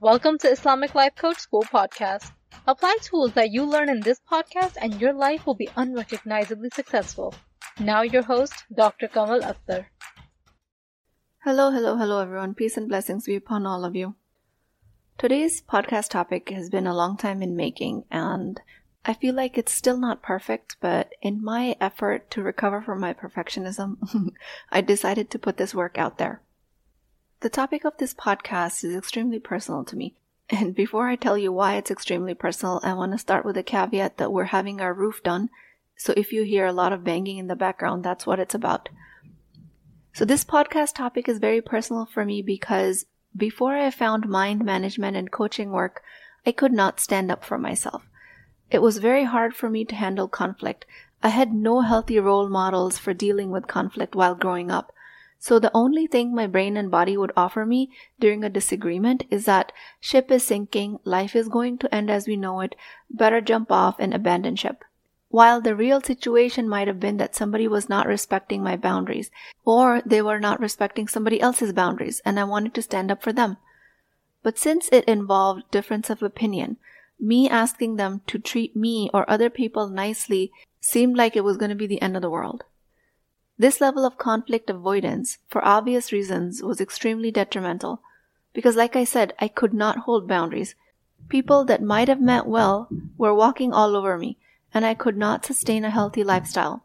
Welcome 0.00 0.38
to 0.38 0.48
Islamic 0.48 0.94
Life 0.94 1.16
Coach 1.16 1.38
School 1.38 1.64
podcast. 1.64 2.30
Apply 2.68 2.96
tools 3.02 3.32
that 3.32 3.50
you 3.50 3.64
learn 3.64 3.88
in 3.88 3.98
this 3.98 4.20
podcast 4.30 4.76
and 4.80 5.00
your 5.00 5.12
life 5.12 5.44
will 5.44 5.56
be 5.56 5.68
unrecognizably 5.74 6.70
successful. 6.72 7.34
Now 7.80 8.02
your 8.02 8.22
host, 8.22 8.54
Dr. 8.72 9.08
Kamal 9.08 9.40
Akhtar. 9.40 9.86
Hello, 11.42 11.72
hello, 11.72 11.96
hello 11.96 12.20
everyone. 12.20 12.54
Peace 12.54 12.76
and 12.76 12.88
blessings 12.88 13.26
be 13.26 13.34
upon 13.34 13.66
all 13.66 13.84
of 13.84 13.96
you. 13.96 14.14
Today's 15.18 15.62
podcast 15.62 16.10
topic 16.10 16.50
has 16.50 16.70
been 16.70 16.86
a 16.86 16.94
long 16.94 17.16
time 17.16 17.42
in 17.42 17.56
making 17.56 18.04
and 18.08 18.60
I 19.04 19.14
feel 19.14 19.34
like 19.34 19.58
it's 19.58 19.72
still 19.72 19.98
not 19.98 20.22
perfect, 20.22 20.76
but 20.80 21.10
in 21.22 21.42
my 21.42 21.74
effort 21.80 22.30
to 22.30 22.42
recover 22.44 22.80
from 22.80 23.00
my 23.00 23.14
perfectionism, 23.14 23.96
I 24.70 24.80
decided 24.80 25.28
to 25.32 25.40
put 25.40 25.56
this 25.56 25.74
work 25.74 25.98
out 25.98 26.18
there. 26.18 26.40
The 27.40 27.48
topic 27.48 27.84
of 27.84 27.96
this 27.98 28.14
podcast 28.14 28.82
is 28.82 28.96
extremely 28.96 29.38
personal 29.38 29.84
to 29.84 29.96
me. 29.96 30.16
And 30.50 30.74
before 30.74 31.06
I 31.06 31.14
tell 31.14 31.38
you 31.38 31.52
why 31.52 31.76
it's 31.76 31.90
extremely 31.90 32.34
personal, 32.34 32.80
I 32.82 32.94
want 32.94 33.12
to 33.12 33.18
start 33.18 33.44
with 33.44 33.56
a 33.56 33.62
caveat 33.62 34.16
that 34.16 34.32
we're 34.32 34.44
having 34.44 34.80
our 34.80 34.92
roof 34.92 35.22
done. 35.22 35.48
So 35.94 36.12
if 36.16 36.32
you 36.32 36.42
hear 36.42 36.66
a 36.66 36.72
lot 36.72 36.92
of 36.92 37.04
banging 37.04 37.38
in 37.38 37.46
the 37.46 37.54
background, 37.54 38.02
that's 38.02 38.26
what 38.26 38.40
it's 38.40 38.56
about. 38.56 38.88
So 40.12 40.24
this 40.24 40.44
podcast 40.44 40.96
topic 40.96 41.28
is 41.28 41.38
very 41.38 41.62
personal 41.62 42.06
for 42.06 42.24
me 42.24 42.42
because 42.42 43.06
before 43.36 43.76
I 43.76 43.92
found 43.92 44.28
mind 44.28 44.64
management 44.64 45.16
and 45.16 45.30
coaching 45.30 45.70
work, 45.70 46.02
I 46.44 46.50
could 46.50 46.72
not 46.72 46.98
stand 46.98 47.30
up 47.30 47.44
for 47.44 47.56
myself. 47.56 48.02
It 48.68 48.82
was 48.82 48.98
very 48.98 49.22
hard 49.22 49.54
for 49.54 49.70
me 49.70 49.84
to 49.84 49.94
handle 49.94 50.26
conflict. 50.26 50.86
I 51.22 51.28
had 51.28 51.52
no 51.52 51.82
healthy 51.82 52.18
role 52.18 52.48
models 52.48 52.98
for 52.98 53.14
dealing 53.14 53.52
with 53.52 53.68
conflict 53.68 54.16
while 54.16 54.34
growing 54.34 54.72
up. 54.72 54.92
So 55.40 55.58
the 55.58 55.70
only 55.72 56.06
thing 56.06 56.34
my 56.34 56.46
brain 56.46 56.76
and 56.76 56.90
body 56.90 57.16
would 57.16 57.32
offer 57.36 57.64
me 57.64 57.90
during 58.18 58.42
a 58.42 58.50
disagreement 58.50 59.24
is 59.30 59.44
that 59.44 59.72
ship 60.00 60.30
is 60.30 60.42
sinking, 60.42 60.98
life 61.04 61.36
is 61.36 61.48
going 61.48 61.78
to 61.78 61.94
end 61.94 62.10
as 62.10 62.26
we 62.26 62.36
know 62.36 62.60
it, 62.60 62.74
better 63.08 63.40
jump 63.40 63.70
off 63.70 63.96
and 64.00 64.12
abandon 64.12 64.56
ship. 64.56 64.84
While 65.30 65.60
the 65.60 65.76
real 65.76 66.00
situation 66.00 66.68
might 66.68 66.88
have 66.88 66.98
been 66.98 67.18
that 67.18 67.36
somebody 67.36 67.68
was 67.68 67.88
not 67.88 68.06
respecting 68.06 68.62
my 68.62 68.76
boundaries, 68.76 69.30
or 69.64 70.02
they 70.04 70.22
were 70.22 70.40
not 70.40 70.58
respecting 70.58 71.06
somebody 71.06 71.40
else's 71.40 71.72
boundaries, 71.72 72.20
and 72.24 72.40
I 72.40 72.44
wanted 72.44 72.74
to 72.74 72.82
stand 72.82 73.10
up 73.10 73.22
for 73.22 73.32
them. 73.32 73.58
But 74.42 74.58
since 74.58 74.88
it 74.90 75.04
involved 75.04 75.70
difference 75.70 76.10
of 76.10 76.22
opinion, 76.22 76.78
me 77.20 77.48
asking 77.48 77.96
them 77.96 78.22
to 78.26 78.38
treat 78.38 78.74
me 78.74 79.10
or 79.12 79.28
other 79.28 79.50
people 79.50 79.88
nicely 79.88 80.50
seemed 80.80 81.16
like 81.16 81.36
it 81.36 81.44
was 81.44 81.56
going 81.56 81.70
to 81.70 81.76
be 81.76 81.86
the 81.86 82.00
end 82.00 82.16
of 82.16 82.22
the 82.22 82.30
world. 82.30 82.64
This 83.58 83.80
level 83.80 84.06
of 84.06 84.18
conflict 84.18 84.70
avoidance, 84.70 85.38
for 85.48 85.64
obvious 85.64 86.12
reasons, 86.12 86.62
was 86.62 86.80
extremely 86.80 87.32
detrimental 87.32 88.00
because, 88.52 88.76
like 88.76 88.94
I 88.94 89.02
said, 89.02 89.34
I 89.40 89.48
could 89.48 89.74
not 89.74 89.98
hold 89.98 90.28
boundaries. 90.28 90.76
People 91.28 91.64
that 91.64 91.82
might 91.82 92.06
have 92.06 92.20
meant 92.20 92.46
well 92.46 92.88
were 93.16 93.34
walking 93.34 93.72
all 93.72 93.96
over 93.96 94.16
me, 94.16 94.38
and 94.72 94.86
I 94.86 94.94
could 94.94 95.16
not 95.16 95.44
sustain 95.44 95.84
a 95.84 95.90
healthy 95.90 96.22
lifestyle. 96.22 96.84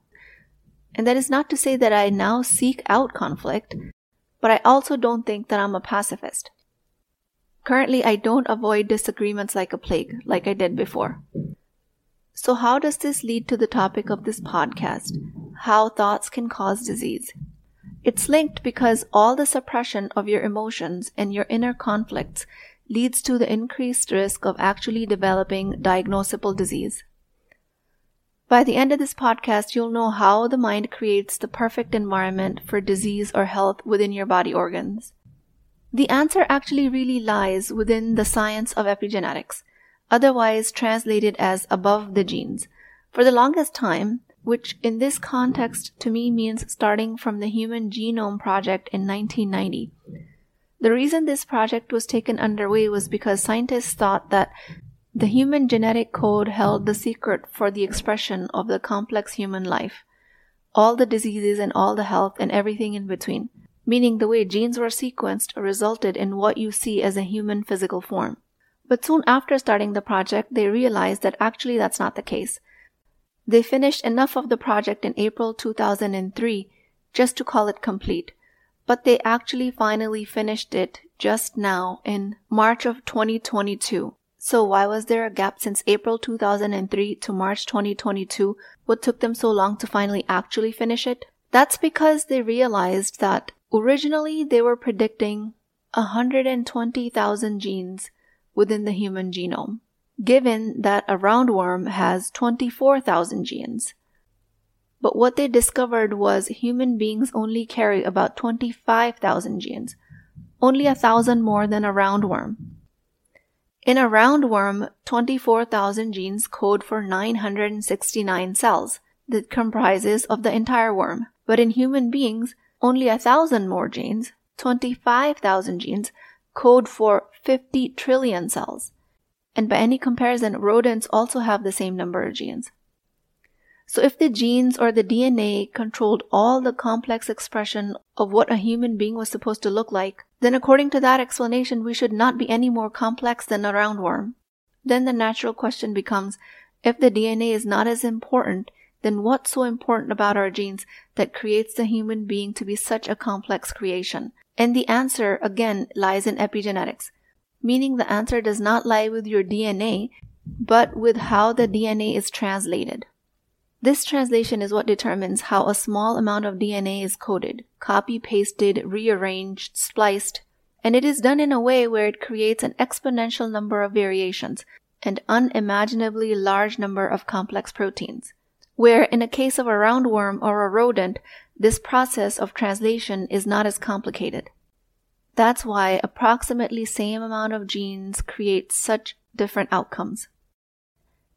And 0.95 1.05
that 1.05 1.17
is 1.17 1.29
not 1.29 1.49
to 1.51 1.57
say 1.57 1.75
that 1.75 1.93
I 1.93 2.09
now 2.09 2.41
seek 2.41 2.81
out 2.87 3.13
conflict, 3.13 3.75
but 4.41 4.49
I 4.49 4.59
also 4.65 4.97
don't 4.97 5.25
think 5.25 5.49
that 5.49 5.59
I'm 5.59 5.75
a 5.75 5.79
pacifist. 5.79 6.49
Currently, 7.63 8.03
I 8.03 8.15
don't 8.15 8.47
avoid 8.49 8.87
disagreements 8.87 9.55
like 9.55 9.73
a 9.73 9.77
plague, 9.77 10.21
like 10.25 10.47
I 10.47 10.53
did 10.53 10.75
before. 10.75 11.21
So, 12.35 12.55
how 12.55 12.79
does 12.79 12.97
this 12.97 13.23
lead 13.23 13.47
to 13.47 13.57
the 13.57 13.67
topic 13.67 14.09
of 14.09 14.23
this 14.23 14.41
podcast? 14.41 15.17
How 15.61 15.89
thoughts 15.89 16.29
can 16.29 16.49
cause 16.49 16.85
disease. 16.85 17.31
It's 18.03 18.27
linked 18.27 18.63
because 18.63 19.05
all 19.13 19.35
the 19.35 19.45
suppression 19.45 20.09
of 20.15 20.27
your 20.27 20.41
emotions 20.41 21.11
and 21.15 21.33
your 21.33 21.45
inner 21.47 21.73
conflicts 21.73 22.45
leads 22.89 23.21
to 23.21 23.37
the 23.37 23.51
increased 23.51 24.11
risk 24.11 24.45
of 24.45 24.55
actually 24.59 25.05
developing 25.05 25.73
diagnosable 25.73 26.55
disease. 26.55 27.03
By 28.49 28.63
the 28.63 28.75
end 28.75 28.91
of 28.91 28.99
this 28.99 29.13
podcast, 29.13 29.73
you'll 29.73 29.89
know 29.89 30.09
how 30.09 30.47
the 30.47 30.57
mind 30.57 30.91
creates 30.91 31.37
the 31.37 31.47
perfect 31.47 31.95
environment 31.95 32.61
for 32.65 32.81
disease 32.81 33.31
or 33.33 33.45
health 33.45 33.85
within 33.85 34.11
your 34.11 34.25
body 34.25 34.53
organs. 34.53 35.13
The 35.93 36.09
answer 36.09 36.45
actually 36.49 36.89
really 36.89 37.19
lies 37.19 37.71
within 37.71 38.15
the 38.15 38.25
science 38.25 38.73
of 38.73 38.85
epigenetics 38.85 39.63
otherwise 40.13 40.71
translated 40.71 41.35
as 41.39 41.65
above 41.71 42.13
the 42.13 42.23
genes. 42.23 42.67
For 43.11 43.23
the 43.23 43.31
longest 43.31 43.73
time, 43.73 44.19
which 44.43 44.77
in 44.83 44.99
this 44.99 45.17
context 45.17 45.99
to 46.01 46.11
me 46.11 46.29
means 46.29 46.71
starting 46.71 47.17
from 47.17 47.39
the 47.39 47.49
Human 47.49 47.89
Genome 47.89 48.39
Project 48.39 48.89
in 48.93 49.07
1990. 49.07 49.89
The 50.79 50.91
reason 50.91 51.25
this 51.25 51.45
project 51.45 51.91
was 51.91 52.05
taken 52.05 52.37
underway 52.37 52.87
was 52.89 53.07
because 53.07 53.41
scientists 53.41 53.95
thought 53.95 54.29
that 54.29 54.51
the 55.15 55.25
human 55.25 55.67
genetic 55.67 56.11
code 56.11 56.47
held 56.49 56.85
the 56.85 56.93
secret 56.93 57.45
for 57.51 57.71
the 57.71 57.83
expression 57.83 58.47
of 58.53 58.67
the 58.67 58.79
complex 58.79 59.33
human 59.33 59.63
life, 59.63 60.03
all 60.75 60.95
the 60.95 61.07
diseases 61.07 61.57
and 61.57 61.71
all 61.73 61.95
the 61.95 62.03
health 62.03 62.35
and 62.39 62.51
everything 62.51 62.93
in 62.93 63.07
between, 63.07 63.49
meaning 63.83 64.19
the 64.19 64.27
way 64.27 64.45
genes 64.45 64.77
were 64.77 64.93
sequenced 64.93 65.59
resulted 65.59 66.15
in 66.15 66.37
what 66.37 66.59
you 66.59 66.71
see 66.71 67.01
as 67.01 67.17
a 67.17 67.23
human 67.23 67.63
physical 67.63 67.99
form. 67.99 68.37
But 68.87 69.05
soon 69.05 69.23
after 69.25 69.57
starting 69.57 69.93
the 69.93 70.01
project, 70.01 70.53
they 70.53 70.67
realized 70.67 71.21
that 71.21 71.37
actually 71.39 71.77
that's 71.77 71.99
not 71.99 72.15
the 72.15 72.21
case. 72.21 72.59
They 73.47 73.61
finished 73.61 74.03
enough 74.03 74.35
of 74.37 74.49
the 74.49 74.57
project 74.57 75.05
in 75.05 75.13
April 75.17 75.53
2003 75.53 76.69
just 77.13 77.37
to 77.37 77.43
call 77.43 77.67
it 77.67 77.81
complete, 77.81 78.31
but 78.85 79.03
they 79.03 79.19
actually 79.19 79.71
finally 79.71 80.25
finished 80.25 80.73
it 80.73 81.01
just 81.17 81.57
now 81.57 82.01
in 82.03 82.35
March 82.49 82.85
of 82.85 83.05
2022. 83.05 84.15
So 84.37 84.63
why 84.65 84.87
was 84.87 85.05
there 85.05 85.25
a 85.25 85.29
gap 85.29 85.61
since 85.61 85.83
April 85.87 86.17
2003 86.17 87.15
to 87.15 87.31
March 87.31 87.65
2022? 87.65 88.57
What 88.85 89.01
took 89.01 89.21
them 89.21 89.33
so 89.33 89.49
long 89.49 89.77
to 89.77 89.87
finally 89.87 90.25
actually 90.27 90.73
finish 90.73 91.07
it? 91.07 91.25
That's 91.51 91.77
because 91.77 92.25
they 92.25 92.41
realized 92.41 93.21
that 93.21 93.53
originally 93.73 94.43
they 94.43 94.61
were 94.61 94.75
predicting 94.75 95.53
120,000 95.93 97.59
genes 97.59 98.11
within 98.55 98.85
the 98.85 98.91
human 98.91 99.31
genome, 99.31 99.79
given 100.23 100.81
that 100.81 101.05
a 101.07 101.17
roundworm 101.17 101.87
has 101.87 102.31
24,000 102.31 103.45
genes. 103.45 103.93
But 105.01 105.15
what 105.15 105.35
they 105.35 105.47
discovered 105.47 106.13
was 106.13 106.47
human 106.47 106.97
beings 106.97 107.31
only 107.33 107.65
carry 107.65 108.03
about 108.03 108.37
25,000 108.37 109.59
genes, 109.59 109.95
only 110.61 110.85
a 110.85 110.95
thousand 110.95 111.41
more 111.41 111.67
than 111.67 111.83
a 111.83 111.93
roundworm. 111.93 112.55
In 113.85 113.97
a 113.97 114.09
roundworm, 114.09 114.89
24,000 115.03 116.13
genes 116.13 116.47
code 116.47 116.85
for 116.85 117.01
969 117.01 118.55
cells 118.55 119.01
that 119.27 119.49
comprises 119.49 120.23
of 120.25 120.43
the 120.43 120.53
entire 120.53 120.93
worm. 120.93 121.27
But 121.45 121.59
in 121.59 121.71
human 121.71 122.09
beings, 122.09 122.55
only 122.81 123.09
a 123.09 123.19
thousand 123.19 123.67
more 123.67 123.89
genes, 123.89 124.31
25,000 124.57 125.79
genes, 125.79 126.11
code 126.53 126.87
for 126.87 127.27
50 127.43 127.89
trillion 127.89 128.49
cells. 128.49 128.91
And 129.55 129.69
by 129.69 129.77
any 129.77 129.97
comparison, 129.97 130.57
rodents 130.57 131.07
also 131.11 131.39
have 131.39 131.63
the 131.63 131.71
same 131.71 131.95
number 131.95 132.23
of 132.23 132.33
genes. 132.33 132.71
So 133.85 134.01
if 134.01 134.17
the 134.17 134.29
genes 134.29 134.77
or 134.77 134.91
the 134.91 135.03
DNA 135.03 135.71
controlled 135.71 136.23
all 136.31 136.61
the 136.61 136.73
complex 136.73 137.29
expression 137.29 137.95
of 138.17 138.31
what 138.31 138.51
a 138.51 138.55
human 138.55 138.97
being 138.97 139.15
was 139.15 139.29
supposed 139.29 139.61
to 139.63 139.69
look 139.69 139.91
like, 139.91 140.23
then 140.39 140.55
according 140.55 140.89
to 140.91 140.99
that 141.01 141.19
explanation, 141.19 141.83
we 141.83 141.93
should 141.93 142.13
not 142.13 142.37
be 142.37 142.49
any 142.49 142.69
more 142.69 142.89
complex 142.89 143.45
than 143.45 143.65
a 143.65 143.73
roundworm. 143.73 144.33
Then 144.83 145.05
the 145.05 145.13
natural 145.13 145.53
question 145.53 145.93
becomes, 145.93 146.37
if 146.83 146.99
the 146.99 147.11
DNA 147.11 147.51
is 147.51 147.65
not 147.65 147.87
as 147.87 148.03
important, 148.03 148.71
then 149.01 149.21
what's 149.21 149.51
so 149.51 149.63
important 149.63 150.11
about 150.11 150.37
our 150.37 150.49
genes 150.49 150.85
that 151.15 151.33
creates 151.33 151.73
the 151.73 151.85
human 151.85 152.25
being 152.25 152.53
to 152.53 152.65
be 152.65 152.75
such 152.75 153.07
a 153.07 153.15
complex 153.15 153.71
creation? 153.71 154.31
And 154.57 154.75
the 154.75 154.87
answer, 154.87 155.39
again, 155.41 155.87
lies 155.95 156.25
in 156.25 156.37
epigenetics, 156.37 157.11
meaning 157.63 157.95
the 157.95 158.11
answer 158.11 158.41
does 158.41 158.59
not 158.59 158.85
lie 158.85 159.07
with 159.07 159.25
your 159.25 159.43
DNA, 159.43 160.09
but 160.45 160.95
with 160.95 161.17
how 161.17 161.53
the 161.53 161.67
DNA 161.67 162.15
is 162.15 162.29
translated. 162.29 163.05
This 163.81 164.05
translation 164.05 164.61
is 164.61 164.71
what 164.71 164.85
determines 164.85 165.41
how 165.41 165.67
a 165.67 165.75
small 165.75 166.17
amount 166.17 166.45
of 166.45 166.55
DNA 166.55 167.03
is 167.03 167.15
coded, 167.15 167.65
copy 167.79 168.19
pasted, 168.19 168.81
rearranged, 168.85 169.75
spliced, 169.75 170.41
and 170.83 170.95
it 170.95 171.03
is 171.03 171.19
done 171.19 171.39
in 171.39 171.51
a 171.51 171.59
way 171.59 171.87
where 171.87 172.07
it 172.07 172.21
creates 172.21 172.63
an 172.63 172.75
exponential 172.79 173.49
number 173.49 173.81
of 173.81 173.93
variations 173.93 174.65
and 175.01 175.21
unimaginably 175.27 176.33
large 176.35 176.79
number 176.79 177.07
of 177.07 177.27
complex 177.27 177.71
proteins. 177.71 178.33
Where 178.75 179.03
in 179.03 179.21
a 179.21 179.27
case 179.27 179.59
of 179.59 179.67
a 179.67 179.71
roundworm 179.71 180.41
or 180.41 180.65
a 180.65 180.69
rodent, 180.69 181.19
this 181.57 181.77
process 181.79 182.39
of 182.39 182.53
translation 182.53 183.27
is 183.27 183.45
not 183.45 183.65
as 183.65 183.77
complicated. 183.77 184.49
That's 185.35 185.65
why 185.65 185.99
approximately 186.03 186.85
same 186.85 187.21
amount 187.21 187.53
of 187.53 187.67
genes 187.67 188.21
create 188.21 188.71
such 188.71 189.17
different 189.35 189.69
outcomes. 189.71 190.27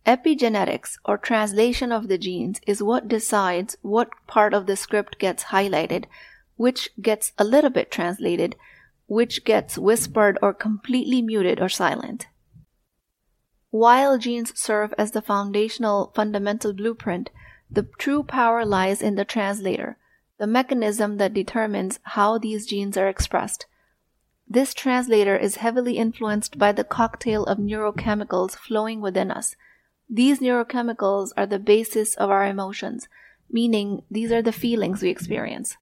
Epigenetics 0.07 0.99
or 1.05 1.19
translation 1.19 1.91
of 1.91 2.09
the 2.09 2.19
genes 2.19 2.61
is 2.67 2.83
what 2.83 3.09
decides 3.09 3.77
what 3.83 4.11
part 4.27 4.55
of 4.55 4.67
the 4.67 4.77
script 4.77 5.19
gets 5.19 5.45
highlighted, 5.45 6.05
which 6.57 6.91
gets 7.01 7.33
a 7.39 7.45
little 7.45 7.71
bit 7.71 7.91
translated, 7.91 8.55
which 9.07 9.45
gets 9.45 9.79
whispered 9.79 10.39
or 10.43 10.53
completely 10.53 11.23
muted 11.23 11.61
or 11.61 11.69
silent. 11.69 12.29
While 13.71 14.17
genes 14.19 14.59
serve 14.59 14.95
as 14.97 15.11
the 15.11 15.23
foundational 15.23 16.13
fundamental 16.15 16.73
blueprint, 16.73 17.31
the 17.71 17.89
true 17.99 18.23
power 18.23 18.65
lies 18.65 19.03
in 19.03 19.17
the 19.17 19.25
translator, 19.25 19.99
the 20.39 20.47
mechanism 20.47 21.17
that 21.17 21.35
determines 21.35 21.99
how 22.03 22.39
these 22.39 22.67
genes 22.67 22.97
are 22.97 23.09
expressed. 23.09 23.67
This 24.49 24.75
translator 24.75 25.37
is 25.37 25.57
heavily 25.57 25.99
influenced 25.99 26.57
by 26.57 26.71
the 26.71 26.85
cocktail 26.85 27.45
of 27.45 27.59
neurochemicals 27.59 28.55
flowing 28.55 29.01
within 29.01 29.31
us. 29.31 29.57
These 30.09 30.39
neurochemicals 30.39 31.33
are 31.37 31.47
the 31.47 31.59
basis 31.59 32.15
of 32.15 32.31
our 32.31 32.47
emotions, 32.47 33.09
meaning 33.51 34.03
these 34.09 34.31
are 34.31 34.43
the 34.43 34.53
feelings 34.53 35.03
we 35.03 35.11
experience. 35.11 35.77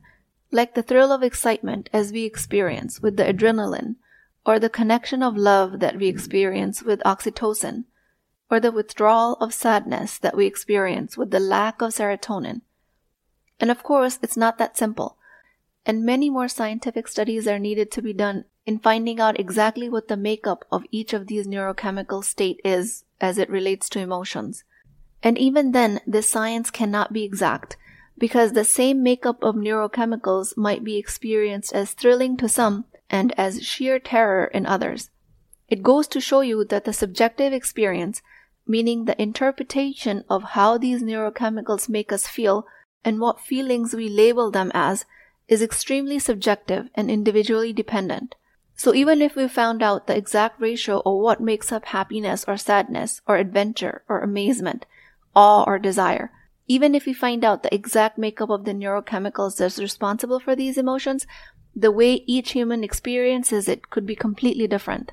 Like 0.50 0.74
the 0.74 0.82
thrill 0.82 1.12
of 1.12 1.22
excitement 1.22 1.90
as 1.92 2.10
we 2.10 2.24
experience 2.24 3.00
with 3.00 3.18
the 3.18 3.24
adrenaline, 3.24 3.96
or 4.46 4.58
the 4.58 4.70
connection 4.70 5.22
of 5.22 5.36
love 5.36 5.80
that 5.80 5.96
we 5.96 6.06
experience 6.06 6.82
with 6.82 7.00
oxytocin, 7.00 7.84
or 8.50 8.60
the 8.60 8.72
withdrawal 8.72 9.34
of 9.34 9.52
sadness 9.52 10.16
that 10.18 10.36
we 10.36 10.46
experience 10.46 11.18
with 11.18 11.32
the 11.32 11.40
lack 11.40 11.82
of 11.82 11.90
serotonin. 11.90 12.62
And 13.60 13.70
of 13.70 13.82
course, 13.82 14.18
it's 14.22 14.38
not 14.38 14.56
that 14.56 14.78
simple. 14.78 15.18
And 15.84 16.02
many 16.02 16.30
more 16.30 16.48
scientific 16.48 17.08
studies 17.08 17.46
are 17.46 17.58
needed 17.58 17.90
to 17.92 18.00
be 18.00 18.14
done 18.14 18.46
in 18.66 18.78
finding 18.78 19.20
out 19.20 19.38
exactly 19.38 19.88
what 19.88 20.08
the 20.08 20.16
makeup 20.16 20.64
of 20.72 20.84
each 20.90 21.12
of 21.12 21.26
these 21.26 21.46
neurochemical 21.46 22.24
state 22.24 22.60
is 22.64 23.04
as 23.20 23.38
it 23.38 23.50
relates 23.50 23.88
to 23.90 24.00
emotions. 24.00 24.64
And 25.22 25.38
even 25.38 25.72
then, 25.72 26.00
this 26.06 26.30
science 26.30 26.70
cannot 26.70 27.12
be 27.12 27.24
exact 27.24 27.76
because 28.16 28.52
the 28.52 28.64
same 28.64 29.02
makeup 29.02 29.42
of 29.42 29.54
neurochemicals 29.54 30.56
might 30.56 30.84
be 30.84 30.96
experienced 30.96 31.72
as 31.72 31.92
thrilling 31.92 32.36
to 32.36 32.48
some 32.48 32.84
and 33.10 33.38
as 33.38 33.62
sheer 33.62 33.98
terror 33.98 34.46
in 34.46 34.66
others. 34.66 35.10
It 35.68 35.82
goes 35.82 36.06
to 36.08 36.20
show 36.20 36.40
you 36.40 36.64
that 36.66 36.84
the 36.84 36.92
subjective 36.92 37.52
experience, 37.52 38.22
meaning 38.66 39.04
the 39.04 39.20
interpretation 39.20 40.24
of 40.28 40.42
how 40.54 40.78
these 40.78 41.02
neurochemicals 41.02 41.88
make 41.88 42.12
us 42.12 42.26
feel 42.26 42.66
and 43.04 43.20
what 43.20 43.40
feelings 43.40 43.94
we 43.94 44.08
label 44.08 44.50
them 44.50 44.70
as, 44.74 45.04
is 45.48 45.62
extremely 45.62 46.18
subjective 46.18 46.88
and 46.94 47.10
individually 47.10 47.72
dependent. 47.72 48.34
So 48.76 48.94
even 48.94 49.22
if 49.22 49.36
we 49.36 49.46
found 49.48 49.82
out 49.82 50.06
the 50.06 50.16
exact 50.16 50.60
ratio 50.60 51.00
of 51.06 51.20
what 51.20 51.40
makes 51.40 51.70
up 51.70 51.86
happiness 51.86 52.44
or 52.46 52.56
sadness 52.56 53.20
or 53.26 53.36
adventure 53.36 54.02
or 54.08 54.20
amazement, 54.20 54.84
awe 55.34 55.64
or 55.64 55.78
desire, 55.78 56.32
even 56.66 56.94
if 56.94 57.06
we 57.06 57.12
find 57.12 57.44
out 57.44 57.62
the 57.62 57.74
exact 57.74 58.18
makeup 58.18 58.50
of 58.50 58.64
the 58.64 58.72
neurochemicals 58.72 59.58
that's 59.58 59.78
responsible 59.78 60.40
for 60.40 60.56
these 60.56 60.78
emotions, 60.78 61.26
the 61.76 61.90
way 61.90 62.24
each 62.26 62.52
human 62.52 62.82
experiences 62.82 63.68
it 63.68 63.90
could 63.90 64.06
be 64.06 64.16
completely 64.16 64.66
different. 64.66 65.12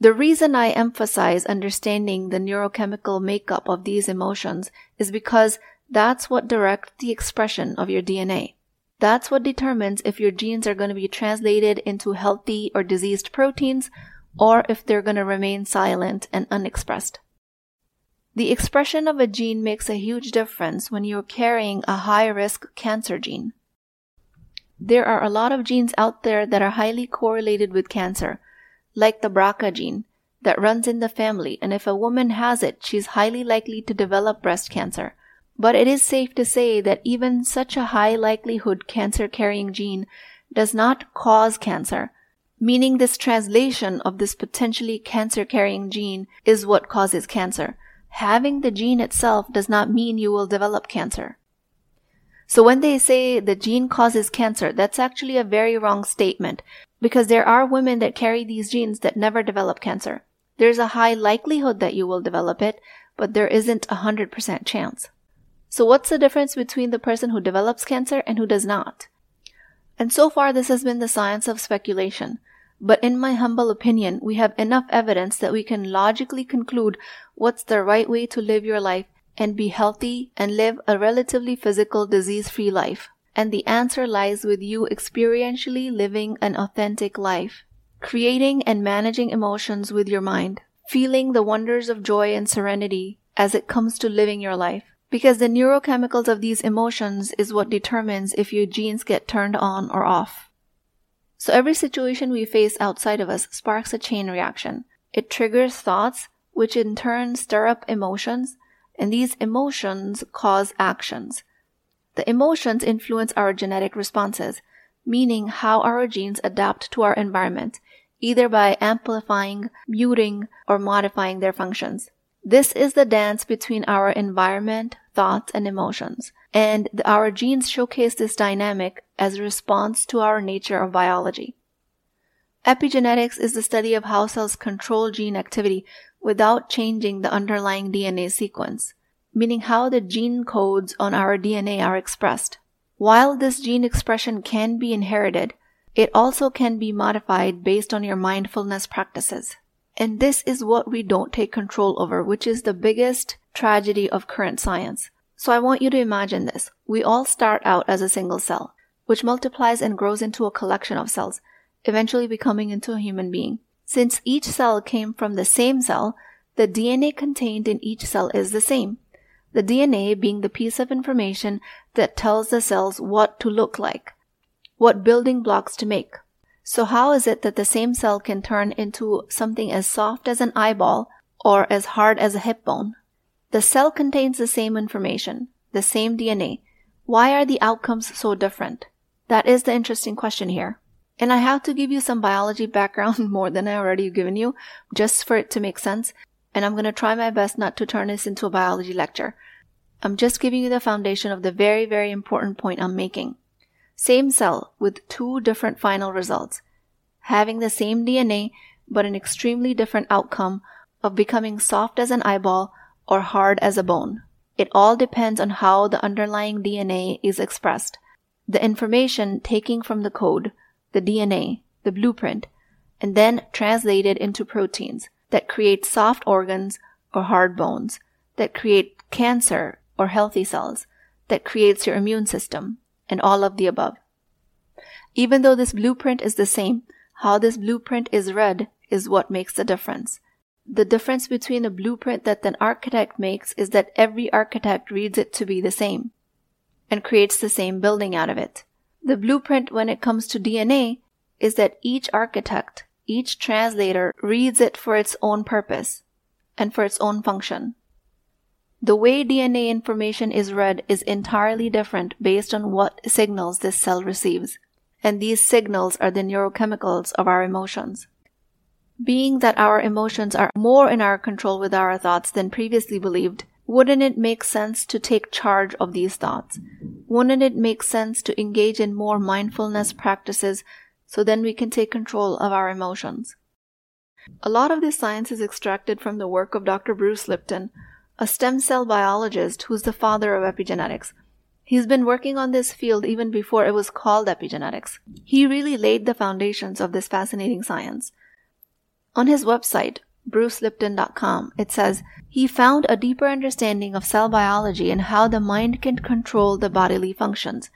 The 0.00 0.12
reason 0.14 0.54
I 0.54 0.70
emphasize 0.70 1.44
understanding 1.44 2.30
the 2.30 2.38
neurochemical 2.38 3.20
makeup 3.20 3.68
of 3.68 3.84
these 3.84 4.08
emotions 4.08 4.70
is 4.98 5.10
because 5.10 5.58
that's 5.90 6.30
what 6.30 6.48
directs 6.48 6.92
the 6.98 7.10
expression 7.10 7.74
of 7.76 7.90
your 7.90 8.00
DNA. 8.00 8.54
That's 9.00 9.30
what 9.30 9.42
determines 9.42 10.02
if 10.04 10.20
your 10.20 10.30
genes 10.30 10.66
are 10.66 10.74
going 10.74 10.90
to 10.90 10.94
be 10.94 11.08
translated 11.08 11.78
into 11.80 12.12
healthy 12.12 12.70
or 12.74 12.82
diseased 12.82 13.32
proteins 13.32 13.90
or 14.38 14.62
if 14.68 14.84
they're 14.84 15.00
going 15.00 15.16
to 15.16 15.24
remain 15.24 15.64
silent 15.64 16.28
and 16.34 16.46
unexpressed. 16.50 17.18
The 18.34 18.52
expression 18.52 19.08
of 19.08 19.18
a 19.18 19.26
gene 19.26 19.62
makes 19.62 19.88
a 19.88 19.94
huge 19.98 20.30
difference 20.32 20.90
when 20.90 21.04
you're 21.04 21.22
carrying 21.22 21.82
a 21.88 21.96
high 21.96 22.28
risk 22.28 22.74
cancer 22.74 23.18
gene. 23.18 23.54
There 24.78 25.06
are 25.06 25.24
a 25.24 25.30
lot 25.30 25.50
of 25.50 25.64
genes 25.64 25.94
out 25.96 26.22
there 26.22 26.44
that 26.46 26.62
are 26.62 26.70
highly 26.70 27.06
correlated 27.06 27.72
with 27.72 27.88
cancer, 27.88 28.38
like 28.94 29.22
the 29.22 29.30
BRCA 29.30 29.72
gene 29.72 30.04
that 30.42 30.60
runs 30.60 30.86
in 30.86 31.00
the 31.00 31.08
family, 31.08 31.58
and 31.62 31.72
if 31.72 31.86
a 31.86 31.96
woman 31.96 32.30
has 32.30 32.62
it, 32.62 32.84
she's 32.84 33.06
highly 33.06 33.44
likely 33.44 33.80
to 33.82 33.94
develop 33.94 34.42
breast 34.42 34.70
cancer. 34.70 35.14
But 35.60 35.74
it 35.74 35.86
is 35.86 36.02
safe 36.02 36.34
to 36.36 36.44
say 36.46 36.80
that 36.80 37.02
even 37.04 37.44
such 37.44 37.76
a 37.76 37.92
high 37.92 38.16
likelihood 38.16 38.86
cancer 38.86 39.28
carrying 39.28 39.74
gene 39.74 40.06
does 40.54 40.72
not 40.72 41.12
cause 41.12 41.58
cancer, 41.58 42.12
meaning 42.58 42.96
this 42.96 43.18
translation 43.18 44.00
of 44.00 44.16
this 44.16 44.34
potentially 44.34 44.98
cancer 44.98 45.44
carrying 45.44 45.90
gene 45.90 46.28
is 46.46 46.64
what 46.64 46.88
causes 46.88 47.26
cancer. 47.26 47.76
Having 48.08 48.62
the 48.62 48.70
gene 48.70 49.00
itself 49.00 49.52
does 49.52 49.68
not 49.68 49.92
mean 49.92 50.16
you 50.16 50.32
will 50.32 50.46
develop 50.46 50.88
cancer. 50.88 51.36
So 52.46 52.62
when 52.62 52.80
they 52.80 52.96
say 52.96 53.38
the 53.38 53.54
gene 53.54 53.90
causes 53.90 54.30
cancer, 54.30 54.72
that's 54.72 54.98
actually 54.98 55.36
a 55.36 55.44
very 55.44 55.76
wrong 55.76 56.04
statement 56.04 56.62
because 57.02 57.26
there 57.26 57.46
are 57.46 57.66
women 57.66 57.98
that 57.98 58.14
carry 58.14 58.44
these 58.44 58.70
genes 58.70 59.00
that 59.00 59.14
never 59.14 59.42
develop 59.42 59.78
cancer. 59.78 60.22
There's 60.56 60.78
a 60.78 60.96
high 60.96 61.12
likelihood 61.12 61.80
that 61.80 61.92
you 61.92 62.06
will 62.06 62.22
develop 62.22 62.62
it, 62.62 62.80
but 63.18 63.34
there 63.34 63.48
isn't 63.48 63.84
a 63.90 63.96
100% 63.96 64.64
chance. 64.64 65.10
So 65.72 65.84
what's 65.84 66.08
the 66.08 66.18
difference 66.18 66.56
between 66.56 66.90
the 66.90 66.98
person 66.98 67.30
who 67.30 67.40
develops 67.40 67.84
cancer 67.84 68.24
and 68.26 68.38
who 68.38 68.46
does 68.46 68.66
not? 68.66 69.06
And 70.00 70.12
so 70.12 70.28
far 70.28 70.52
this 70.52 70.66
has 70.66 70.82
been 70.82 70.98
the 70.98 71.06
science 71.06 71.46
of 71.46 71.60
speculation. 71.60 72.40
But 72.80 73.02
in 73.04 73.16
my 73.16 73.34
humble 73.34 73.70
opinion, 73.70 74.18
we 74.20 74.34
have 74.34 74.52
enough 74.58 74.86
evidence 74.90 75.36
that 75.36 75.52
we 75.52 75.62
can 75.62 75.92
logically 75.92 76.44
conclude 76.44 76.98
what's 77.36 77.62
the 77.62 77.84
right 77.84 78.10
way 78.10 78.26
to 78.26 78.42
live 78.42 78.64
your 78.64 78.80
life 78.80 79.06
and 79.38 79.54
be 79.54 79.68
healthy 79.68 80.32
and 80.36 80.56
live 80.56 80.80
a 80.88 80.98
relatively 80.98 81.54
physical 81.54 82.04
disease-free 82.04 82.72
life. 82.72 83.08
And 83.36 83.52
the 83.52 83.64
answer 83.64 84.08
lies 84.08 84.44
with 84.44 84.60
you 84.60 84.88
experientially 84.90 85.92
living 85.92 86.36
an 86.40 86.56
authentic 86.56 87.16
life, 87.16 87.62
creating 88.00 88.64
and 88.64 88.82
managing 88.82 89.30
emotions 89.30 89.92
with 89.92 90.08
your 90.08 90.20
mind, 90.20 90.62
feeling 90.88 91.32
the 91.32 91.44
wonders 91.44 91.88
of 91.88 92.02
joy 92.02 92.34
and 92.34 92.48
serenity 92.48 93.20
as 93.36 93.54
it 93.54 93.68
comes 93.68 94.00
to 94.00 94.08
living 94.08 94.40
your 94.40 94.56
life 94.56 94.89
because 95.10 95.38
the 95.38 95.48
neurochemicals 95.48 96.28
of 96.28 96.40
these 96.40 96.60
emotions 96.60 97.32
is 97.32 97.52
what 97.52 97.68
determines 97.68 98.32
if 98.34 98.52
your 98.52 98.66
genes 98.66 99.02
get 99.02 99.26
turned 99.26 99.56
on 99.56 99.90
or 99.90 100.04
off. 100.04 100.50
So 101.36 101.52
every 101.52 101.74
situation 101.74 102.30
we 102.30 102.44
face 102.44 102.76
outside 102.80 103.20
of 103.20 103.28
us 103.28 103.48
sparks 103.50 103.92
a 103.92 103.98
chain 103.98 104.30
reaction. 104.30 104.84
It 105.12 105.30
triggers 105.30 105.74
thoughts, 105.74 106.28
which 106.52 106.76
in 106.76 106.94
turn 106.94 107.34
stir 107.34 107.66
up 107.66 107.84
emotions, 107.88 108.56
and 108.98 109.12
these 109.12 109.34
emotions 109.36 110.22
cause 110.32 110.74
actions. 110.78 111.42
The 112.14 112.28
emotions 112.28 112.84
influence 112.84 113.32
our 113.36 113.52
genetic 113.52 113.96
responses, 113.96 114.60
meaning 115.06 115.48
how 115.48 115.80
our 115.80 116.06
genes 116.06 116.40
adapt 116.44 116.90
to 116.92 117.02
our 117.02 117.14
environment, 117.14 117.80
either 118.20 118.48
by 118.48 118.76
amplifying, 118.80 119.70
muting, 119.88 120.46
or 120.68 120.78
modifying 120.78 121.40
their 121.40 121.52
functions. 121.52 122.10
This 122.44 122.72
is 122.72 122.92
the 122.92 123.04
dance 123.04 123.44
between 123.44 123.84
our 123.84 124.10
environment, 124.10 124.96
thoughts, 125.14 125.52
and 125.54 125.66
emotions. 125.66 126.32
And 126.52 126.88
our 127.04 127.30
genes 127.30 127.70
showcase 127.70 128.14
this 128.14 128.36
dynamic 128.36 129.04
as 129.18 129.36
a 129.36 129.42
response 129.42 130.04
to 130.06 130.20
our 130.20 130.40
nature 130.40 130.82
of 130.82 130.92
biology. 130.92 131.56
Epigenetics 132.66 133.38
is 133.38 133.54
the 133.54 133.62
study 133.62 133.94
of 133.94 134.04
how 134.04 134.26
cells 134.26 134.56
control 134.56 135.10
gene 135.10 135.36
activity 135.36 135.84
without 136.20 136.68
changing 136.68 137.22
the 137.22 137.32
underlying 137.32 137.90
DNA 137.90 138.30
sequence, 138.30 138.94
meaning 139.34 139.60
how 139.60 139.88
the 139.88 140.00
gene 140.00 140.44
codes 140.44 140.94
on 141.00 141.14
our 141.14 141.38
DNA 141.38 141.80
are 141.84 141.96
expressed. 141.96 142.58
While 142.96 143.36
this 143.36 143.60
gene 143.60 143.84
expression 143.84 144.42
can 144.42 144.78
be 144.78 144.92
inherited, 144.92 145.54
it 145.94 146.10
also 146.14 146.50
can 146.50 146.78
be 146.78 146.92
modified 146.92 147.64
based 147.64 147.94
on 147.94 148.04
your 148.04 148.16
mindfulness 148.16 148.86
practices. 148.86 149.56
And 149.96 150.20
this 150.20 150.42
is 150.42 150.62
what 150.62 150.90
we 150.90 151.02
don't 151.02 151.32
take 151.32 151.52
control 151.52 152.00
over, 152.00 152.22
which 152.22 152.46
is 152.46 152.62
the 152.62 152.74
biggest 152.74 153.36
tragedy 153.54 154.08
of 154.10 154.26
current 154.26 154.60
science. 154.60 155.10
So 155.36 155.52
I 155.52 155.58
want 155.58 155.82
you 155.82 155.90
to 155.90 155.98
imagine 155.98 156.46
this. 156.46 156.70
We 156.86 157.02
all 157.02 157.24
start 157.24 157.62
out 157.64 157.84
as 157.88 158.02
a 158.02 158.08
single 158.08 158.38
cell, 158.38 158.74
which 159.06 159.24
multiplies 159.24 159.80
and 159.82 159.96
grows 159.96 160.22
into 160.22 160.44
a 160.46 160.50
collection 160.50 160.96
of 160.96 161.10
cells, 161.10 161.40
eventually 161.84 162.26
becoming 162.26 162.70
into 162.70 162.92
a 162.92 163.00
human 163.00 163.30
being. 163.30 163.58
Since 163.86 164.20
each 164.24 164.44
cell 164.44 164.80
came 164.80 165.14
from 165.14 165.34
the 165.34 165.44
same 165.44 165.80
cell, 165.82 166.16
the 166.56 166.68
DNA 166.68 167.16
contained 167.16 167.66
in 167.68 167.82
each 167.84 168.04
cell 168.04 168.30
is 168.34 168.52
the 168.52 168.60
same. 168.60 168.98
The 169.52 169.62
DNA 169.62 170.18
being 170.18 170.42
the 170.42 170.48
piece 170.48 170.78
of 170.78 170.92
information 170.92 171.60
that 171.94 172.16
tells 172.16 172.50
the 172.50 172.60
cells 172.60 173.00
what 173.00 173.40
to 173.40 173.50
look 173.50 173.78
like, 173.78 174.12
what 174.76 175.02
building 175.02 175.42
blocks 175.42 175.74
to 175.76 175.86
make, 175.86 176.14
so 176.72 176.84
how 176.84 177.10
is 177.10 177.26
it 177.26 177.42
that 177.42 177.56
the 177.56 177.64
same 177.64 177.94
cell 177.94 178.20
can 178.20 178.42
turn 178.42 178.70
into 178.72 179.24
something 179.28 179.72
as 179.72 179.88
soft 179.88 180.28
as 180.28 180.40
an 180.40 180.52
eyeball 180.54 181.10
or 181.44 181.66
as 181.68 181.98
hard 181.98 182.16
as 182.20 182.36
a 182.36 182.38
hip 182.38 182.64
bone? 182.64 182.94
The 183.50 183.62
cell 183.62 183.90
contains 183.90 184.38
the 184.38 184.46
same 184.46 184.76
information, 184.76 185.48
the 185.72 185.82
same 185.82 186.16
DNA. 186.16 186.60
Why 187.04 187.32
are 187.32 187.44
the 187.44 187.60
outcomes 187.60 188.16
so 188.16 188.34
different? 188.34 188.86
That 189.28 189.46
is 189.46 189.64
the 189.64 189.72
interesting 189.72 190.14
question 190.16 190.48
here. 190.48 190.78
And 191.18 191.32
I 191.32 191.38
have 191.38 191.62
to 191.64 191.74
give 191.74 191.90
you 191.90 192.00
some 192.00 192.20
biology 192.20 192.66
background 192.66 193.18
more 193.30 193.50
than 193.50 193.66
I 193.68 193.76
already 193.76 194.08
given 194.10 194.36
you, 194.36 194.54
just 194.94 195.24
for 195.24 195.36
it 195.36 195.50
to 195.52 195.60
make 195.60 195.78
sense. 195.78 196.12
And 196.54 196.64
I'm 196.64 196.72
going 196.72 196.84
to 196.84 196.92
try 196.92 197.14
my 197.14 197.30
best 197.30 197.58
not 197.58 197.76
to 197.76 197.86
turn 197.86 198.08
this 198.08 198.26
into 198.26 198.46
a 198.46 198.50
biology 198.50 198.92
lecture. 198.92 199.34
I'm 200.02 200.16
just 200.16 200.40
giving 200.40 200.62
you 200.62 200.68
the 200.68 200.80
foundation 200.80 201.30
of 201.30 201.42
the 201.42 201.52
very, 201.52 201.84
very 201.86 202.10
important 202.10 202.56
point 202.56 202.80
I'm 202.80 202.96
making. 202.96 203.36
Same 203.96 204.30
cell 204.30 204.72
with 204.78 205.06
two 205.08 205.40
different 205.40 205.78
final 205.78 206.12
results. 206.12 206.62
having 207.24 207.58
the 207.58 207.70
same 207.70 208.04
DNA 208.06 208.50
but 208.88 209.04
an 209.04 209.14
extremely 209.14 209.74
different 209.74 210.06
outcome 210.10 210.62
of 211.02 211.14
becoming 211.14 211.60
soft 211.60 211.98
as 211.98 212.10
an 212.10 212.22
eyeball 212.22 212.72
or 213.10 213.20
hard 213.20 213.58
as 213.60 213.76
a 213.76 213.82
bone. 213.82 214.22
It 214.56 214.68
all 214.72 214.96
depends 214.96 215.40
on 215.40 215.50
how 215.50 215.88
the 215.88 216.02
underlying 216.02 216.62
DNA 216.62 217.18
is 217.22 217.40
expressed. 217.40 217.98
The 218.48 218.64
information 218.64 219.40
taking 219.40 219.82
from 219.82 220.02
the 220.02 220.10
code, 220.10 220.52
the 220.92 221.02
DNA, 221.02 221.62
the 221.82 221.92
blueprint, 221.92 222.46
and 223.00 223.16
then 223.16 223.42
translated 223.52 224.16
into 224.18 224.44
proteins 224.44 225.08
that 225.30 225.48
create 225.48 225.84
soft 225.84 226.22
organs 226.26 226.78
or 227.12 227.24
hard 227.24 227.56
bones, 227.56 227.98
that 228.36 228.54
create 228.54 229.10
cancer 229.10 229.80
or 229.98 230.08
healthy 230.08 230.44
cells, 230.44 230.86
that 231.28 231.44
creates 231.44 231.86
your 231.86 231.96
immune 231.96 232.26
system, 232.26 232.78
and 233.08 233.20
all 233.20 233.42
of 233.42 233.56
the 233.56 233.66
above. 233.66 233.96
Even 235.14 235.42
though 235.42 235.54
this 235.54 235.72
blueprint 235.72 236.22
is 236.22 236.36
the 236.36 236.46
same, 236.46 236.82
how 237.14 237.38
this 237.38 237.56
blueprint 237.56 238.08
is 238.12 238.32
read 238.32 238.68
is 238.88 239.08
what 239.08 239.30
makes 239.30 239.54
the 239.54 239.64
difference. 239.64 240.20
The 240.72 240.84
difference 240.84 241.26
between 241.26 241.64
a 241.64 241.70
blueprint 241.70 242.22
that 242.24 242.46
an 242.46 242.56
architect 242.60 243.18
makes 243.18 243.52
is 243.54 243.70
that 243.70 243.90
every 243.96 244.32
architect 244.32 244.92
reads 244.92 245.18
it 245.18 245.32
to 245.32 245.44
be 245.44 245.60
the 245.60 245.72
same 245.72 246.12
and 246.88 247.02
creates 247.02 247.38
the 247.38 247.48
same 247.48 247.80
building 247.80 248.14
out 248.14 248.30
of 248.30 248.38
it. 248.38 248.62
The 249.02 249.16
blueprint 249.16 249.72
when 249.72 249.88
it 249.88 250.00
comes 250.00 250.28
to 250.28 250.38
DNA 250.38 250.98
is 251.40 251.56
that 251.56 251.78
each 251.82 252.08
architect, 252.12 252.84
each 253.08 253.40
translator 253.40 254.14
reads 254.22 254.60
it 254.60 254.76
for 254.76 254.94
its 254.94 255.16
own 255.20 255.42
purpose 255.42 256.04
and 256.56 256.72
for 256.72 256.84
its 256.84 257.00
own 257.00 257.20
function. 257.20 257.74
The 258.80 258.94
way 258.94 259.24
DNA 259.24 259.70
information 259.70 260.30
is 260.30 260.52
read 260.52 260.84
is 260.86 261.02
entirely 261.02 261.68
different 261.68 262.14
based 262.22 262.54
on 262.54 262.70
what 262.70 263.00
signals 263.10 263.58
this 263.58 263.76
cell 263.76 264.04
receives, 264.04 264.60
and 265.02 265.18
these 265.18 265.44
signals 265.44 265.96
are 265.96 266.12
the 266.12 266.22
neurochemicals 266.22 267.12
of 267.14 267.26
our 267.26 267.42
emotions. 267.42 268.06
Being 269.02 269.38
that 269.38 269.58
our 269.58 269.80
emotions 269.80 270.34
are 270.34 270.50
more 270.56 270.90
in 270.90 271.00
our 271.00 271.16
control 271.16 271.58
with 271.58 271.72
our 271.72 271.96
thoughts 271.96 272.30
than 272.30 272.50
previously 272.50 272.98
believed, 272.98 273.44
wouldn't 273.66 274.02
it 274.02 274.18
make 274.18 274.42
sense 274.42 274.84
to 274.86 274.98
take 274.98 275.30
charge 275.30 275.74
of 275.76 275.92
these 275.92 276.16
thoughts? 276.16 276.58
Wouldn't 277.06 277.42
it 277.42 277.54
make 277.54 277.82
sense 277.82 278.20
to 278.22 278.40
engage 278.40 278.80
in 278.80 278.94
more 278.94 279.18
mindfulness 279.18 279.92
practices 279.92 280.64
so 281.06 281.24
then 281.24 281.42
we 281.42 281.54
can 281.54 281.70
take 281.70 281.90
control 281.90 282.36
of 282.38 282.52
our 282.52 282.68
emotions? 282.68 283.36
A 284.42 284.50
lot 284.50 284.70
of 284.70 284.80
this 284.80 284.98
science 284.98 285.32
is 285.32 285.40
extracted 285.40 286.00
from 286.00 286.18
the 286.18 286.28
work 286.28 286.54
of 286.54 286.64
Dr. 286.64 286.94
Bruce 286.94 287.26
Lipton, 287.26 287.70
a 288.18 288.26
stem 288.26 288.60
cell 288.60 288.84
biologist 288.84 289.62
who's 289.62 289.82
the 289.82 289.92
father 289.92 290.34
of 290.34 290.54
epigenetics. 290.54 291.12
He's 291.64 291.86
been 291.86 292.04
working 292.04 292.36
on 292.36 292.50
this 292.50 292.72
field 292.72 293.06
even 293.06 293.30
before 293.30 293.64
it 293.64 293.72
was 293.72 293.88
called 293.88 294.26
epigenetics. 294.26 294.98
He 295.24 295.46
really 295.46 295.76
laid 295.76 296.04
the 296.04 296.14
foundations 296.14 296.80
of 296.80 296.92
this 296.92 297.08
fascinating 297.08 297.62
science. 297.62 298.12
On 299.16 299.26
his 299.26 299.44
website, 299.44 299.98
brucelipton.com, 300.28 301.52
it 301.58 301.72
says, 301.72 302.02
he 302.28 302.46
found 302.46 302.86
a 302.88 302.96
deeper 302.96 303.26
understanding 303.26 303.96
of 303.96 304.04
cell 304.04 304.28
biology 304.28 304.90
and 304.90 305.02
how 305.02 305.26
the 305.26 305.40
mind 305.40 305.82
can 305.82 305.98
control 305.98 306.56
the 306.56 306.70
bodily 306.70 307.12
functions, 307.12 307.70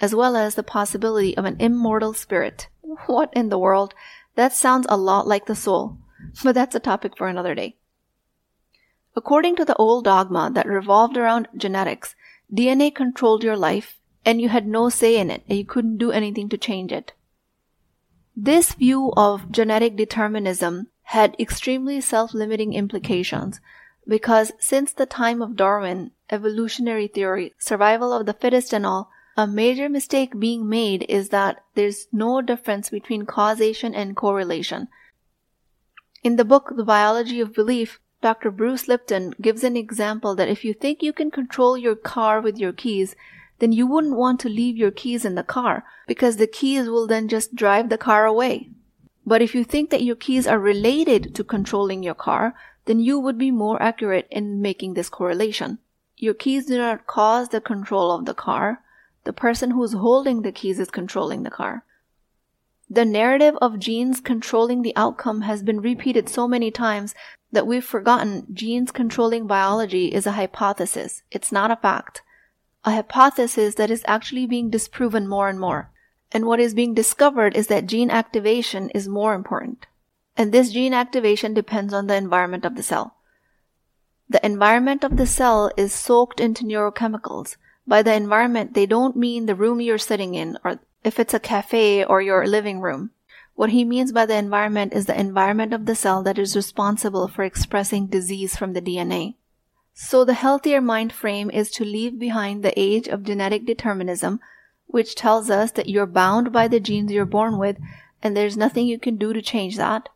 as 0.00 0.14
well 0.14 0.36
as 0.36 0.54
the 0.54 0.62
possibility 0.62 1.36
of 1.36 1.46
an 1.46 1.56
immortal 1.58 2.12
spirit. 2.12 2.68
What 3.06 3.32
in 3.32 3.48
the 3.48 3.58
world? 3.58 3.94
That 4.34 4.52
sounds 4.52 4.86
a 4.90 4.96
lot 4.96 5.26
like 5.26 5.46
the 5.46 5.54
soul, 5.54 5.98
but 6.44 6.54
that's 6.54 6.74
a 6.74 6.80
topic 6.80 7.16
for 7.16 7.28
another 7.28 7.54
day. 7.54 7.76
According 9.16 9.56
to 9.56 9.64
the 9.64 9.76
old 9.76 10.04
dogma 10.04 10.50
that 10.52 10.66
revolved 10.66 11.16
around 11.16 11.48
genetics, 11.56 12.14
DNA 12.52 12.94
controlled 12.94 13.42
your 13.42 13.56
life 13.56 13.98
and 14.24 14.40
you 14.40 14.48
had 14.48 14.66
no 14.66 14.88
say 14.88 15.16
in 15.16 15.30
it 15.30 15.42
and 15.48 15.58
you 15.58 15.64
couldn't 15.64 15.98
do 15.98 16.12
anything 16.12 16.48
to 16.50 16.58
change 16.58 16.92
it. 16.92 17.12
This 18.36 18.74
view 18.74 19.12
of 19.16 19.50
genetic 19.50 19.96
determinism 19.96 20.88
had 21.02 21.34
extremely 21.38 22.00
self-limiting 22.00 22.72
implications 22.72 23.60
because 24.06 24.52
since 24.58 24.92
the 24.92 25.06
time 25.06 25.42
of 25.42 25.56
Darwin, 25.56 26.12
evolutionary 26.30 27.08
theory, 27.08 27.54
survival 27.58 28.12
of 28.12 28.26
the 28.26 28.32
fittest 28.32 28.72
and 28.72 28.86
all, 28.86 29.10
a 29.36 29.46
major 29.46 29.88
mistake 29.88 30.38
being 30.38 30.68
made 30.68 31.04
is 31.08 31.30
that 31.30 31.62
there's 31.74 32.06
no 32.12 32.40
difference 32.40 32.90
between 32.90 33.26
causation 33.26 33.94
and 33.94 34.16
correlation. 34.16 34.88
In 36.22 36.36
the 36.36 36.44
book 36.44 36.72
The 36.76 36.84
Biology 36.84 37.40
of 37.40 37.54
Belief, 37.54 37.98
Dr. 38.22 38.50
Bruce 38.50 38.86
Lipton 38.86 39.34
gives 39.40 39.64
an 39.64 39.76
example 39.76 40.34
that 40.34 40.48
if 40.48 40.64
you 40.64 40.74
think 40.74 41.02
you 41.02 41.12
can 41.12 41.30
control 41.30 41.78
your 41.78 41.96
car 41.96 42.40
with 42.40 42.58
your 42.58 42.72
keys, 42.72 43.16
then 43.60 43.72
you 43.72 43.86
wouldn't 43.86 44.16
want 44.16 44.40
to 44.40 44.48
leave 44.48 44.76
your 44.76 44.90
keys 44.90 45.24
in 45.24 45.34
the 45.34 45.42
car 45.42 45.84
because 46.06 46.36
the 46.36 46.46
keys 46.46 46.88
will 46.88 47.06
then 47.06 47.28
just 47.28 47.54
drive 47.54 47.88
the 47.88 47.98
car 47.98 48.26
away. 48.26 48.70
But 49.24 49.42
if 49.42 49.54
you 49.54 49.64
think 49.64 49.90
that 49.90 50.02
your 50.02 50.16
keys 50.16 50.46
are 50.46 50.58
related 50.58 51.34
to 51.34 51.44
controlling 51.44 52.02
your 52.02 52.14
car, 52.14 52.54
then 52.86 52.98
you 52.98 53.18
would 53.18 53.38
be 53.38 53.50
more 53.50 53.80
accurate 53.80 54.26
in 54.30 54.62
making 54.62 54.94
this 54.94 55.10
correlation. 55.10 55.78
Your 56.16 56.34
keys 56.34 56.66
do 56.66 56.78
not 56.78 57.06
cause 57.06 57.50
the 57.50 57.60
control 57.60 58.10
of 58.10 58.24
the 58.24 58.34
car. 58.34 58.82
The 59.24 59.32
person 59.34 59.72
who's 59.72 59.92
holding 59.92 60.42
the 60.42 60.52
keys 60.52 60.80
is 60.80 60.90
controlling 60.90 61.42
the 61.42 61.50
car. 61.50 61.84
The 62.88 63.04
narrative 63.04 63.56
of 63.60 63.78
genes 63.78 64.20
controlling 64.20 64.82
the 64.82 64.96
outcome 64.96 65.42
has 65.42 65.62
been 65.62 65.80
repeated 65.80 66.28
so 66.28 66.48
many 66.48 66.70
times 66.70 67.14
that 67.52 67.66
we've 67.66 67.84
forgotten 67.84 68.46
genes 68.52 68.90
controlling 68.90 69.46
biology 69.46 70.06
is 70.06 70.26
a 70.26 70.32
hypothesis. 70.32 71.22
It's 71.30 71.52
not 71.52 71.70
a 71.70 71.76
fact 71.76 72.22
a 72.84 72.92
hypothesis 72.92 73.74
that 73.74 73.90
is 73.90 74.02
actually 74.06 74.46
being 74.46 74.70
disproven 74.70 75.28
more 75.28 75.48
and 75.48 75.60
more. 75.60 75.90
And 76.32 76.46
what 76.46 76.60
is 76.60 76.74
being 76.74 76.94
discovered 76.94 77.56
is 77.56 77.66
that 77.66 77.86
gene 77.86 78.10
activation 78.10 78.90
is 78.90 79.08
more 79.08 79.34
important. 79.34 79.86
And 80.36 80.52
this 80.52 80.70
gene 80.72 80.94
activation 80.94 81.52
depends 81.52 81.92
on 81.92 82.06
the 82.06 82.14
environment 82.14 82.64
of 82.64 82.76
the 82.76 82.82
cell. 82.82 83.16
The 84.28 84.44
environment 84.46 85.02
of 85.02 85.16
the 85.16 85.26
cell 85.26 85.72
is 85.76 85.92
soaked 85.92 86.40
into 86.40 86.64
neurochemicals. 86.64 87.56
By 87.86 88.02
the 88.02 88.14
environment, 88.14 88.74
they 88.74 88.86
don't 88.86 89.16
mean 89.16 89.46
the 89.46 89.56
room 89.56 89.80
you're 89.80 89.98
sitting 89.98 90.34
in 90.34 90.56
or 90.64 90.78
if 91.02 91.18
it's 91.18 91.34
a 91.34 91.40
cafe 91.40 92.04
or 92.04 92.22
your 92.22 92.46
living 92.46 92.80
room. 92.80 93.10
What 93.54 93.70
he 93.70 93.84
means 93.84 94.12
by 94.12 94.26
the 94.26 94.36
environment 94.36 94.92
is 94.92 95.06
the 95.06 95.18
environment 95.18 95.72
of 95.72 95.86
the 95.86 95.94
cell 95.94 96.22
that 96.22 96.38
is 96.38 96.56
responsible 96.56 97.28
for 97.28 97.42
expressing 97.42 98.06
disease 98.06 98.56
from 98.56 98.72
the 98.72 98.80
DNA. 98.80 99.34
So 99.94 100.24
the 100.24 100.34
healthier 100.34 100.80
mind 100.80 101.12
frame 101.12 101.50
is 101.50 101.70
to 101.72 101.84
leave 101.84 102.18
behind 102.18 102.62
the 102.62 102.78
age 102.78 103.08
of 103.08 103.24
genetic 103.24 103.66
determinism, 103.66 104.40
which 104.86 105.14
tells 105.14 105.50
us 105.50 105.72
that 105.72 105.88
you're 105.88 106.06
bound 106.06 106.52
by 106.52 106.68
the 106.68 106.80
genes 106.80 107.12
you're 107.12 107.24
born 107.24 107.58
with 107.58 107.76
and 108.22 108.36
there's 108.36 108.56
nothing 108.56 108.86
you 108.86 108.98
can 108.98 109.16
do 109.16 109.32
to 109.32 109.42
change 109.42 109.76
that. 109.76 110.08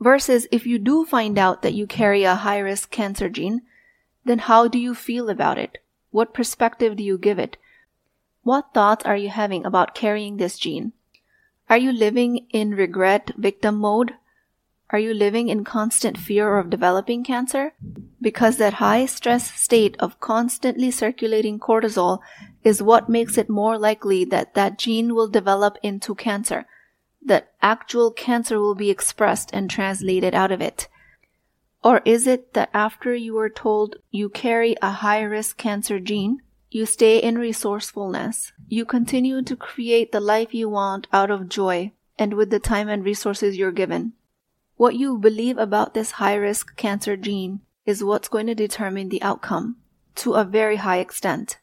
Versus 0.00 0.46
if 0.50 0.66
you 0.66 0.78
do 0.78 1.04
find 1.04 1.38
out 1.38 1.62
that 1.62 1.74
you 1.74 1.86
carry 1.86 2.24
a 2.24 2.34
high 2.34 2.58
risk 2.58 2.90
cancer 2.90 3.28
gene, 3.28 3.62
then 4.24 4.40
how 4.40 4.68
do 4.68 4.78
you 4.78 4.94
feel 4.94 5.28
about 5.28 5.58
it? 5.58 5.78
What 6.10 6.34
perspective 6.34 6.96
do 6.96 7.02
you 7.02 7.18
give 7.18 7.38
it? 7.38 7.56
What 8.42 8.74
thoughts 8.74 9.04
are 9.04 9.16
you 9.16 9.28
having 9.28 9.64
about 9.64 9.94
carrying 9.94 10.36
this 10.36 10.58
gene? 10.58 10.92
Are 11.68 11.78
you 11.78 11.92
living 11.92 12.46
in 12.50 12.72
regret 12.72 13.32
victim 13.36 13.76
mode 13.76 14.14
are 14.90 14.98
you 15.00 15.12
living 15.12 15.48
in 15.48 15.64
constant 15.64 16.16
fear 16.16 16.58
of 16.58 16.70
developing 16.70 17.24
cancer? 17.24 17.72
Because 18.20 18.56
that 18.58 18.74
high 18.74 19.06
stress 19.06 19.52
state 19.52 19.96
of 19.98 20.20
constantly 20.20 20.90
circulating 20.90 21.58
cortisol 21.58 22.20
is 22.62 22.82
what 22.82 23.08
makes 23.08 23.36
it 23.36 23.50
more 23.50 23.78
likely 23.78 24.24
that 24.26 24.54
that 24.54 24.78
gene 24.78 25.14
will 25.14 25.28
develop 25.28 25.76
into 25.82 26.14
cancer, 26.14 26.66
that 27.24 27.52
actual 27.60 28.12
cancer 28.12 28.60
will 28.60 28.76
be 28.76 28.90
expressed 28.90 29.50
and 29.52 29.68
translated 29.68 30.34
out 30.34 30.52
of 30.52 30.60
it. 30.60 30.88
Or 31.82 32.00
is 32.04 32.26
it 32.26 32.54
that 32.54 32.70
after 32.72 33.14
you 33.14 33.38
are 33.38 33.50
told 33.50 33.96
you 34.10 34.28
carry 34.28 34.76
a 34.82 34.90
high 34.90 35.22
risk 35.22 35.56
cancer 35.56 36.00
gene, 36.00 36.42
you 36.70 36.84
stay 36.84 37.18
in 37.18 37.38
resourcefulness. 37.38 38.52
You 38.68 38.84
continue 38.84 39.42
to 39.42 39.56
create 39.56 40.12
the 40.12 40.20
life 40.20 40.52
you 40.52 40.68
want 40.68 41.06
out 41.12 41.30
of 41.30 41.48
joy 41.48 41.92
and 42.18 42.34
with 42.34 42.50
the 42.50 42.58
time 42.58 42.88
and 42.88 43.04
resources 43.04 43.56
you're 43.56 43.72
given. 43.72 44.12
What 44.76 44.94
you 44.94 45.16
believe 45.16 45.56
about 45.56 45.94
this 45.94 46.12
high 46.12 46.34
risk 46.34 46.76
cancer 46.76 47.16
gene 47.16 47.60
is 47.86 48.04
what's 48.04 48.28
going 48.28 48.46
to 48.46 48.54
determine 48.54 49.08
the 49.08 49.22
outcome 49.22 49.76
to 50.16 50.34
a 50.34 50.44
very 50.44 50.76
high 50.76 50.98
extent. 50.98 51.58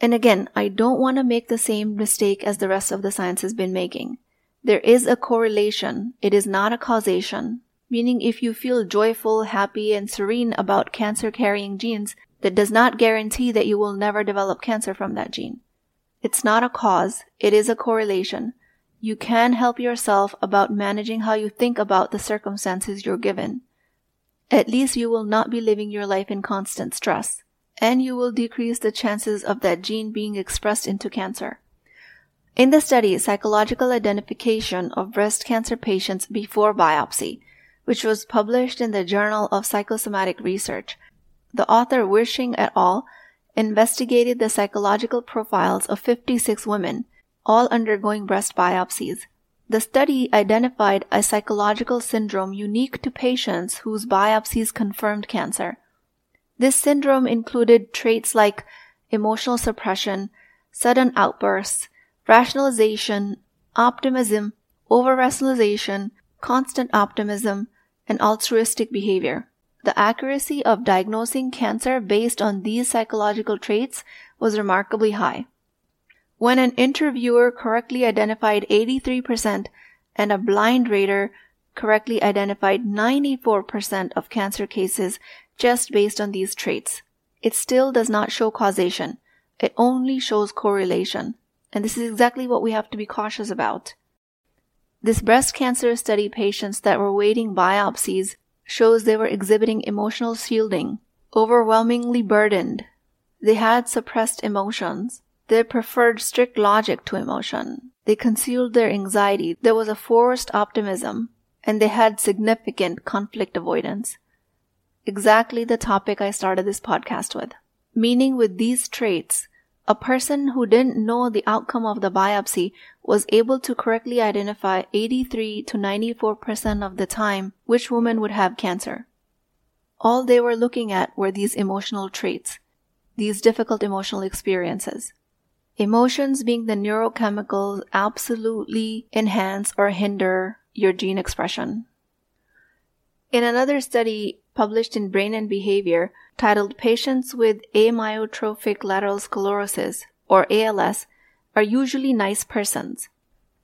And 0.00 0.12
again, 0.12 0.48
I 0.56 0.68
don't 0.68 0.98
want 0.98 1.16
to 1.16 1.24
make 1.24 1.48
the 1.48 1.58
same 1.58 1.94
mistake 1.94 2.42
as 2.42 2.58
the 2.58 2.68
rest 2.68 2.90
of 2.90 3.02
the 3.02 3.12
science 3.12 3.42
has 3.42 3.54
been 3.54 3.72
making. 3.72 4.18
There 4.64 4.80
is 4.80 5.06
a 5.06 5.14
correlation. 5.14 6.14
It 6.20 6.34
is 6.34 6.46
not 6.46 6.72
a 6.72 6.78
causation. 6.78 7.60
Meaning 7.88 8.20
if 8.20 8.42
you 8.42 8.52
feel 8.52 8.84
joyful, 8.84 9.44
happy, 9.44 9.94
and 9.94 10.10
serene 10.10 10.52
about 10.58 10.92
cancer 10.92 11.30
carrying 11.30 11.78
genes, 11.78 12.16
that 12.40 12.56
does 12.56 12.72
not 12.72 12.98
guarantee 12.98 13.52
that 13.52 13.68
you 13.68 13.78
will 13.78 13.92
never 13.92 14.24
develop 14.24 14.60
cancer 14.60 14.92
from 14.92 15.14
that 15.14 15.30
gene. 15.30 15.60
It's 16.20 16.42
not 16.42 16.64
a 16.64 16.68
cause. 16.68 17.22
It 17.38 17.52
is 17.52 17.68
a 17.68 17.76
correlation 17.76 18.54
you 19.06 19.14
can 19.14 19.52
help 19.52 19.78
yourself 19.78 20.34
about 20.42 20.74
managing 20.74 21.20
how 21.20 21.32
you 21.32 21.48
think 21.48 21.78
about 21.78 22.10
the 22.10 22.18
circumstances 22.18 23.06
you're 23.06 23.16
given. 23.16 23.60
At 24.50 24.68
least 24.68 24.96
you 24.96 25.08
will 25.08 25.22
not 25.22 25.48
be 25.48 25.60
living 25.60 25.92
your 25.92 26.06
life 26.06 26.28
in 26.28 26.42
constant 26.42 26.92
stress, 26.92 27.44
and 27.78 28.02
you 28.02 28.16
will 28.16 28.32
decrease 28.32 28.80
the 28.80 28.90
chances 28.90 29.44
of 29.44 29.60
that 29.60 29.82
gene 29.82 30.10
being 30.10 30.34
expressed 30.34 30.88
into 30.88 31.08
cancer. 31.08 31.60
In 32.56 32.70
the 32.70 32.80
study, 32.80 33.16
psychological 33.18 33.92
identification 33.92 34.90
of 34.94 35.12
breast 35.12 35.44
cancer 35.44 35.76
patients 35.76 36.26
before 36.26 36.74
biopsy, 36.74 37.38
which 37.84 38.02
was 38.02 38.24
published 38.24 38.80
in 38.80 38.90
the 38.90 39.04
Journal 39.04 39.46
of 39.52 39.66
Psychosomatic 39.66 40.40
Research, 40.40 40.98
the 41.54 41.70
author 41.70 42.04
Wirsching 42.04 42.56
et 42.58 42.72
al. 42.74 43.06
investigated 43.54 44.40
the 44.40 44.50
psychological 44.50 45.22
profiles 45.22 45.86
of 45.86 46.00
56 46.00 46.66
women, 46.66 47.04
all 47.46 47.68
undergoing 47.70 48.26
breast 48.26 48.54
biopsies. 48.54 49.20
The 49.68 49.80
study 49.80 50.28
identified 50.32 51.06
a 51.10 51.22
psychological 51.22 52.00
syndrome 52.00 52.52
unique 52.52 53.00
to 53.02 53.10
patients 53.10 53.78
whose 53.78 54.04
biopsies 54.04 54.74
confirmed 54.74 55.26
cancer. 55.28 55.78
This 56.58 56.76
syndrome 56.76 57.26
included 57.26 57.92
traits 57.92 58.34
like 58.34 58.64
emotional 59.10 59.58
suppression, 59.58 60.30
sudden 60.70 61.12
outbursts, 61.16 61.88
rationalization, 62.28 63.38
optimism, 63.74 64.52
over-rationalization, 64.90 66.12
constant 66.40 66.90
optimism, 66.92 67.68
and 68.08 68.20
altruistic 68.20 68.92
behavior. 68.92 69.48
The 69.84 69.98
accuracy 69.98 70.64
of 70.64 70.84
diagnosing 70.84 71.50
cancer 71.50 72.00
based 72.00 72.42
on 72.42 72.62
these 72.62 72.90
psychological 72.90 73.58
traits 73.58 74.04
was 74.38 74.58
remarkably 74.58 75.12
high. 75.12 75.46
When 76.38 76.58
an 76.58 76.72
interviewer 76.72 77.50
correctly 77.50 78.04
identified 78.04 78.66
83% 78.68 79.66
and 80.14 80.32
a 80.32 80.38
blind 80.38 80.88
rater 80.88 81.32
correctly 81.74 82.22
identified 82.22 82.84
94% 82.84 84.12
of 84.14 84.28
cancer 84.28 84.66
cases 84.66 85.18
just 85.56 85.92
based 85.92 86.20
on 86.20 86.32
these 86.32 86.54
traits, 86.54 87.02
it 87.42 87.54
still 87.54 87.92
does 87.92 88.10
not 88.10 88.32
show 88.32 88.50
causation. 88.50 89.18
It 89.58 89.72
only 89.76 90.18
shows 90.18 90.52
correlation. 90.52 91.34
And 91.72 91.84
this 91.84 91.96
is 91.96 92.10
exactly 92.10 92.46
what 92.46 92.62
we 92.62 92.72
have 92.72 92.90
to 92.90 92.96
be 92.96 93.06
cautious 93.06 93.50
about. 93.50 93.94
This 95.02 95.22
breast 95.22 95.54
cancer 95.54 95.94
study 95.96 96.28
patients 96.28 96.80
that 96.80 96.98
were 96.98 97.12
waiting 97.12 97.54
biopsies 97.54 98.36
shows 98.64 99.04
they 99.04 99.16
were 99.16 99.26
exhibiting 99.26 99.82
emotional 99.82 100.34
shielding, 100.34 100.98
overwhelmingly 101.34 102.22
burdened. 102.22 102.84
They 103.40 103.54
had 103.54 103.88
suppressed 103.88 104.42
emotions. 104.42 105.22
They 105.48 105.62
preferred 105.62 106.20
strict 106.20 106.58
logic 106.58 107.04
to 107.06 107.16
emotion. 107.16 107.92
They 108.04 108.16
concealed 108.16 108.74
their 108.74 108.90
anxiety. 108.90 109.56
There 109.62 109.74
was 109.74 109.88
a 109.88 109.94
forced 109.94 110.52
optimism, 110.54 111.30
and 111.62 111.80
they 111.80 111.88
had 111.88 112.18
significant 112.18 113.04
conflict 113.04 113.56
avoidance. 113.56 114.18
Exactly 115.04 115.64
the 115.64 115.76
topic 115.76 116.20
I 116.20 116.32
started 116.32 116.66
this 116.66 116.80
podcast 116.80 117.34
with. 117.34 117.52
Meaning 117.94 118.36
with 118.36 118.58
these 118.58 118.88
traits, 118.88 119.46
a 119.88 119.94
person 119.94 120.48
who 120.48 120.66
didn't 120.66 120.96
know 120.96 121.30
the 121.30 121.44
outcome 121.46 121.86
of 121.86 122.00
the 122.00 122.10
biopsy 122.10 122.72
was 123.04 123.24
able 123.28 123.60
to 123.60 123.74
correctly 123.74 124.20
identify 124.20 124.82
83 124.92 125.62
to 125.62 125.76
94% 125.76 126.84
of 126.84 126.96
the 126.96 127.06
time 127.06 127.52
which 127.66 127.88
woman 127.88 128.20
would 128.20 128.32
have 128.32 128.56
cancer. 128.56 129.06
All 130.00 130.24
they 130.24 130.40
were 130.40 130.56
looking 130.56 130.90
at 130.90 131.16
were 131.16 131.30
these 131.30 131.54
emotional 131.54 132.10
traits, 132.10 132.58
these 133.16 133.40
difficult 133.40 133.84
emotional 133.84 134.22
experiences. 134.22 135.12
Emotions 135.78 136.42
being 136.42 136.66
the 136.66 136.74
neurochemicals 136.74 137.82
absolutely 137.92 139.06
enhance 139.12 139.74
or 139.76 139.90
hinder 139.90 140.58
your 140.72 140.92
gene 140.92 141.18
expression. 141.18 141.84
In 143.30 143.44
another 143.44 143.80
study 143.80 144.40
published 144.54 144.96
in 144.96 145.10
Brain 145.10 145.34
and 145.34 145.48
Behavior, 145.48 146.12
titled 146.38 146.78
Patients 146.78 147.34
with 147.34 147.60
Amyotrophic 147.74 148.84
Lateral 148.84 149.18
Sclerosis, 149.18 150.06
or 150.28 150.46
ALS, 150.50 151.06
are 151.54 151.62
usually 151.62 152.14
nice 152.14 152.42
persons. 152.42 153.10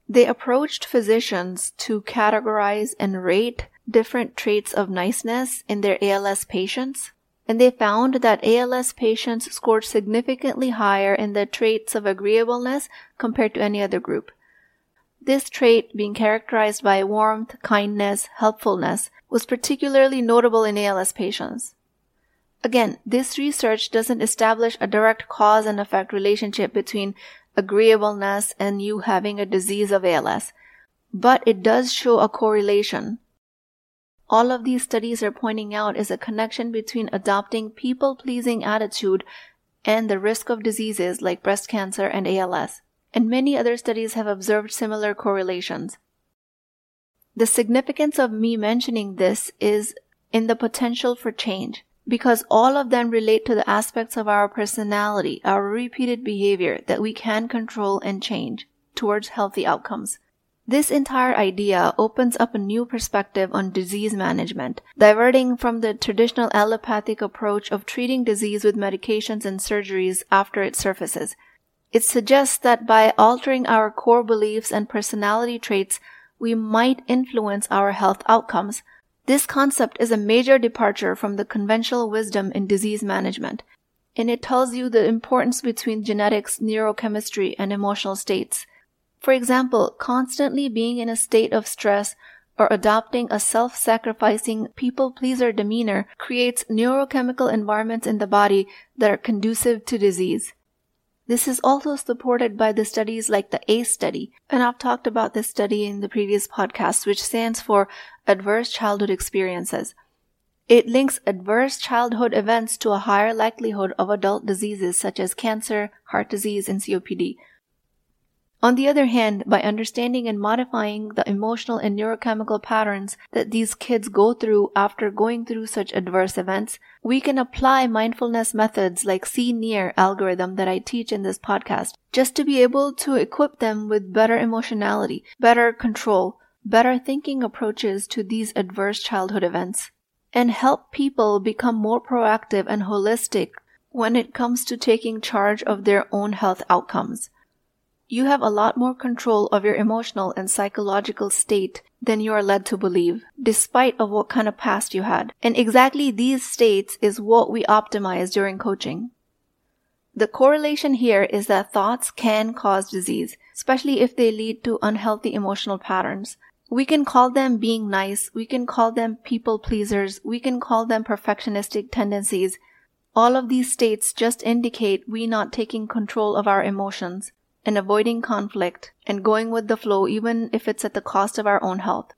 They 0.06 0.26
approached 0.26 0.84
physicians 0.84 1.70
to 1.78 2.02
categorize 2.02 2.94
and 3.00 3.24
rate 3.24 3.68
different 3.88 4.36
traits 4.36 4.74
of 4.74 4.90
niceness 4.90 5.64
in 5.68 5.80
their 5.80 5.96
ALS 6.04 6.44
patients, 6.44 7.11
and 7.48 7.60
they 7.60 7.70
found 7.70 8.14
that 8.14 8.44
ALS 8.44 8.92
patients 8.92 9.52
scored 9.52 9.84
significantly 9.84 10.70
higher 10.70 11.14
in 11.14 11.32
the 11.32 11.46
traits 11.46 11.94
of 11.94 12.06
agreeableness 12.06 12.88
compared 13.18 13.54
to 13.54 13.62
any 13.62 13.82
other 13.82 14.00
group. 14.00 14.30
This 15.20 15.48
trait, 15.48 15.96
being 15.96 16.14
characterized 16.14 16.82
by 16.82 17.04
warmth, 17.04 17.56
kindness, 17.62 18.28
helpfulness, 18.36 19.10
was 19.30 19.46
particularly 19.46 20.20
notable 20.20 20.64
in 20.64 20.76
ALS 20.76 21.12
patients. 21.12 21.74
Again, 22.64 22.98
this 23.04 23.38
research 23.38 23.90
doesn't 23.90 24.20
establish 24.20 24.76
a 24.80 24.86
direct 24.86 25.28
cause 25.28 25.66
and 25.66 25.80
effect 25.80 26.12
relationship 26.12 26.72
between 26.72 27.14
agreeableness 27.56 28.54
and 28.58 28.80
you 28.80 29.00
having 29.00 29.40
a 29.40 29.46
disease 29.46 29.90
of 29.90 30.04
ALS, 30.04 30.52
but 31.12 31.42
it 31.46 31.62
does 31.62 31.92
show 31.92 32.20
a 32.20 32.28
correlation. 32.28 33.18
All 34.32 34.50
of 34.50 34.64
these 34.64 34.82
studies 34.82 35.22
are 35.22 35.30
pointing 35.30 35.74
out 35.74 35.94
is 35.94 36.10
a 36.10 36.16
connection 36.16 36.72
between 36.72 37.10
adopting 37.12 37.68
people 37.68 38.16
pleasing 38.16 38.64
attitude 38.64 39.24
and 39.84 40.08
the 40.08 40.18
risk 40.18 40.48
of 40.48 40.62
diseases 40.62 41.20
like 41.20 41.42
breast 41.42 41.68
cancer 41.68 42.06
and 42.06 42.26
ALS, 42.26 42.80
and 43.12 43.28
many 43.28 43.58
other 43.58 43.76
studies 43.76 44.14
have 44.14 44.26
observed 44.26 44.72
similar 44.72 45.14
correlations. 45.14 45.98
The 47.36 47.44
significance 47.44 48.18
of 48.18 48.32
me 48.32 48.56
mentioning 48.56 49.16
this 49.16 49.52
is 49.60 49.94
in 50.32 50.46
the 50.46 50.56
potential 50.56 51.14
for 51.14 51.30
change 51.30 51.84
because 52.08 52.42
all 52.50 52.78
of 52.78 52.88
them 52.88 53.10
relate 53.10 53.44
to 53.44 53.54
the 53.54 53.68
aspects 53.68 54.16
of 54.16 54.28
our 54.28 54.48
personality, 54.48 55.42
our 55.44 55.68
repeated 55.68 56.24
behavior 56.24 56.80
that 56.86 57.02
we 57.02 57.12
can 57.12 57.48
control 57.48 58.00
and 58.00 58.22
change 58.22 58.66
towards 58.94 59.28
healthy 59.28 59.66
outcomes. 59.66 60.18
This 60.72 60.90
entire 60.90 61.34
idea 61.36 61.92
opens 61.98 62.34
up 62.40 62.54
a 62.54 62.58
new 62.58 62.86
perspective 62.86 63.50
on 63.52 63.72
disease 63.72 64.14
management, 64.14 64.80
diverting 64.96 65.58
from 65.58 65.82
the 65.82 65.92
traditional 65.92 66.48
allopathic 66.54 67.20
approach 67.20 67.70
of 67.70 67.84
treating 67.84 68.24
disease 68.24 68.64
with 68.64 68.74
medications 68.74 69.44
and 69.44 69.60
surgeries 69.60 70.22
after 70.30 70.62
it 70.62 70.74
surfaces. 70.74 71.36
It 71.92 72.04
suggests 72.04 72.56
that 72.56 72.86
by 72.86 73.12
altering 73.18 73.66
our 73.66 73.90
core 73.90 74.24
beliefs 74.24 74.72
and 74.72 74.88
personality 74.88 75.58
traits, 75.58 76.00
we 76.38 76.54
might 76.54 77.02
influence 77.06 77.68
our 77.70 77.92
health 77.92 78.22
outcomes 78.26 78.82
this 79.26 79.44
concept 79.44 79.98
is 80.00 80.10
a 80.10 80.16
major 80.16 80.58
departure 80.58 81.14
from 81.14 81.36
the 81.36 81.44
conventional 81.44 82.08
wisdom 82.08 82.50
in 82.52 82.66
disease 82.66 83.04
management, 83.04 83.62
and 84.16 84.30
it 84.30 84.40
tells 84.40 84.74
you 84.74 84.88
the 84.88 85.04
importance 85.04 85.60
between 85.60 86.02
genetics, 86.02 86.60
neurochemistry, 86.60 87.54
and 87.58 87.74
emotional 87.74 88.16
states. 88.16 88.66
For 89.22 89.32
example, 89.32 89.94
constantly 89.98 90.68
being 90.68 90.98
in 90.98 91.08
a 91.08 91.16
state 91.16 91.52
of 91.52 91.68
stress 91.68 92.16
or 92.58 92.66
adopting 92.70 93.28
a 93.30 93.38
self-sacrificing 93.38 94.68
people 94.74 95.12
pleaser 95.12 95.52
demeanor 95.52 96.08
creates 96.18 96.64
neurochemical 96.68 97.52
environments 97.52 98.06
in 98.06 98.18
the 98.18 98.26
body 98.26 98.66
that 98.98 99.10
are 99.12 99.16
conducive 99.16 99.84
to 99.86 99.96
disease. 99.96 100.52
This 101.28 101.46
is 101.46 101.60
also 101.62 101.94
supported 101.94 102.58
by 102.58 102.72
the 102.72 102.84
studies 102.84 103.30
like 103.30 103.52
the 103.52 103.60
ACE 103.68 103.94
study, 103.94 104.32
and 104.50 104.60
I've 104.60 104.78
talked 104.78 105.06
about 105.06 105.34
this 105.34 105.46
study 105.46 105.86
in 105.86 106.00
the 106.00 106.08
previous 106.08 106.48
podcast, 106.48 107.06
which 107.06 107.22
stands 107.22 107.60
for 107.60 107.88
Adverse 108.26 108.72
Childhood 108.72 109.08
Experiences. 109.08 109.94
It 110.68 110.88
links 110.88 111.20
adverse 111.26 111.78
childhood 111.78 112.34
events 112.34 112.76
to 112.78 112.90
a 112.90 112.98
higher 112.98 113.32
likelihood 113.32 113.94
of 113.98 114.10
adult 114.10 114.46
diseases 114.46 114.98
such 114.98 115.20
as 115.20 115.32
cancer, 115.32 115.90
heart 116.06 116.28
disease, 116.28 116.68
and 116.68 116.80
COPD. 116.80 117.36
On 118.64 118.76
the 118.76 118.86
other 118.86 119.06
hand, 119.06 119.42
by 119.44 119.60
understanding 119.60 120.28
and 120.28 120.38
modifying 120.38 121.08
the 121.08 121.28
emotional 121.28 121.78
and 121.78 121.98
neurochemical 121.98 122.62
patterns 122.62 123.16
that 123.32 123.50
these 123.50 123.74
kids 123.74 124.08
go 124.08 124.34
through 124.34 124.70
after 124.76 125.10
going 125.10 125.44
through 125.44 125.66
such 125.66 125.92
adverse 125.92 126.38
events, 126.38 126.78
we 127.02 127.20
can 127.20 127.38
apply 127.38 127.88
mindfulness 127.88 128.54
methods 128.54 129.04
like 129.04 129.26
See 129.26 129.52
Near 129.52 129.92
algorithm 129.96 130.54
that 130.54 130.68
I 130.68 130.78
teach 130.78 131.10
in 131.10 131.24
this 131.24 131.40
podcast, 131.40 131.94
just 132.12 132.36
to 132.36 132.44
be 132.44 132.62
able 132.62 132.92
to 132.92 133.16
equip 133.16 133.58
them 133.58 133.88
with 133.88 134.12
better 134.12 134.38
emotionality, 134.38 135.24
better 135.40 135.72
control, 135.72 136.38
better 136.64 137.00
thinking 137.00 137.42
approaches 137.42 138.06
to 138.06 138.22
these 138.22 138.52
adverse 138.54 139.02
childhood 139.02 139.42
events, 139.42 139.90
and 140.32 140.52
help 140.52 140.92
people 140.92 141.40
become 141.40 141.74
more 141.74 142.00
proactive 142.00 142.66
and 142.68 142.84
holistic 142.84 143.54
when 143.90 144.14
it 144.14 144.32
comes 144.32 144.64
to 144.66 144.76
taking 144.76 145.20
charge 145.20 145.64
of 145.64 145.82
their 145.82 146.06
own 146.14 146.34
health 146.34 146.62
outcomes 146.70 147.28
you 148.12 148.26
have 148.26 148.42
a 148.42 148.50
lot 148.50 148.76
more 148.76 148.94
control 148.94 149.46
of 149.46 149.64
your 149.64 149.74
emotional 149.74 150.34
and 150.36 150.50
psychological 150.50 151.30
state 151.30 151.80
than 152.02 152.20
you 152.20 152.30
are 152.30 152.42
led 152.42 152.66
to 152.66 152.76
believe, 152.76 153.24
despite 153.42 153.98
of 153.98 154.10
what 154.10 154.28
kind 154.28 154.46
of 154.46 154.58
past 154.58 154.92
you 154.92 155.00
had. 155.00 155.32
And 155.42 155.56
exactly 155.56 156.10
these 156.10 156.44
states 156.44 156.98
is 157.00 157.18
what 157.18 157.50
we 157.50 157.64
optimize 157.64 158.30
during 158.30 158.58
coaching. 158.58 159.12
The 160.14 160.26
correlation 160.26 160.92
here 160.92 161.22
is 161.22 161.46
that 161.46 161.72
thoughts 161.72 162.10
can 162.10 162.52
cause 162.52 162.90
disease, 162.90 163.38
especially 163.54 164.00
if 164.00 164.14
they 164.14 164.30
lead 164.30 164.62
to 164.64 164.78
unhealthy 164.82 165.32
emotional 165.32 165.78
patterns. 165.78 166.36
We 166.68 166.84
can 166.84 167.06
call 167.06 167.30
them 167.30 167.56
being 167.56 167.88
nice, 167.88 168.30
we 168.34 168.44
can 168.44 168.66
call 168.66 168.92
them 168.92 169.16
people 169.24 169.58
pleasers, 169.58 170.20
we 170.22 170.38
can 170.38 170.60
call 170.60 170.84
them 170.84 171.02
perfectionistic 171.02 171.88
tendencies. 171.90 172.58
All 173.16 173.36
of 173.36 173.48
these 173.48 173.72
states 173.72 174.12
just 174.12 174.42
indicate 174.42 175.08
we 175.08 175.26
not 175.26 175.50
taking 175.50 175.88
control 175.88 176.36
of 176.36 176.46
our 176.46 176.62
emotions 176.62 177.32
and 177.64 177.78
avoiding 177.78 178.22
conflict 178.22 178.92
and 179.06 179.24
going 179.24 179.50
with 179.50 179.68
the 179.68 179.76
flow 179.76 180.08
even 180.08 180.50
if 180.52 180.66
it's 180.66 180.84
at 180.84 180.94
the 180.94 181.00
cost 181.00 181.38
of 181.38 181.46
our 181.46 181.62
own 181.62 181.80
health. 181.80 182.12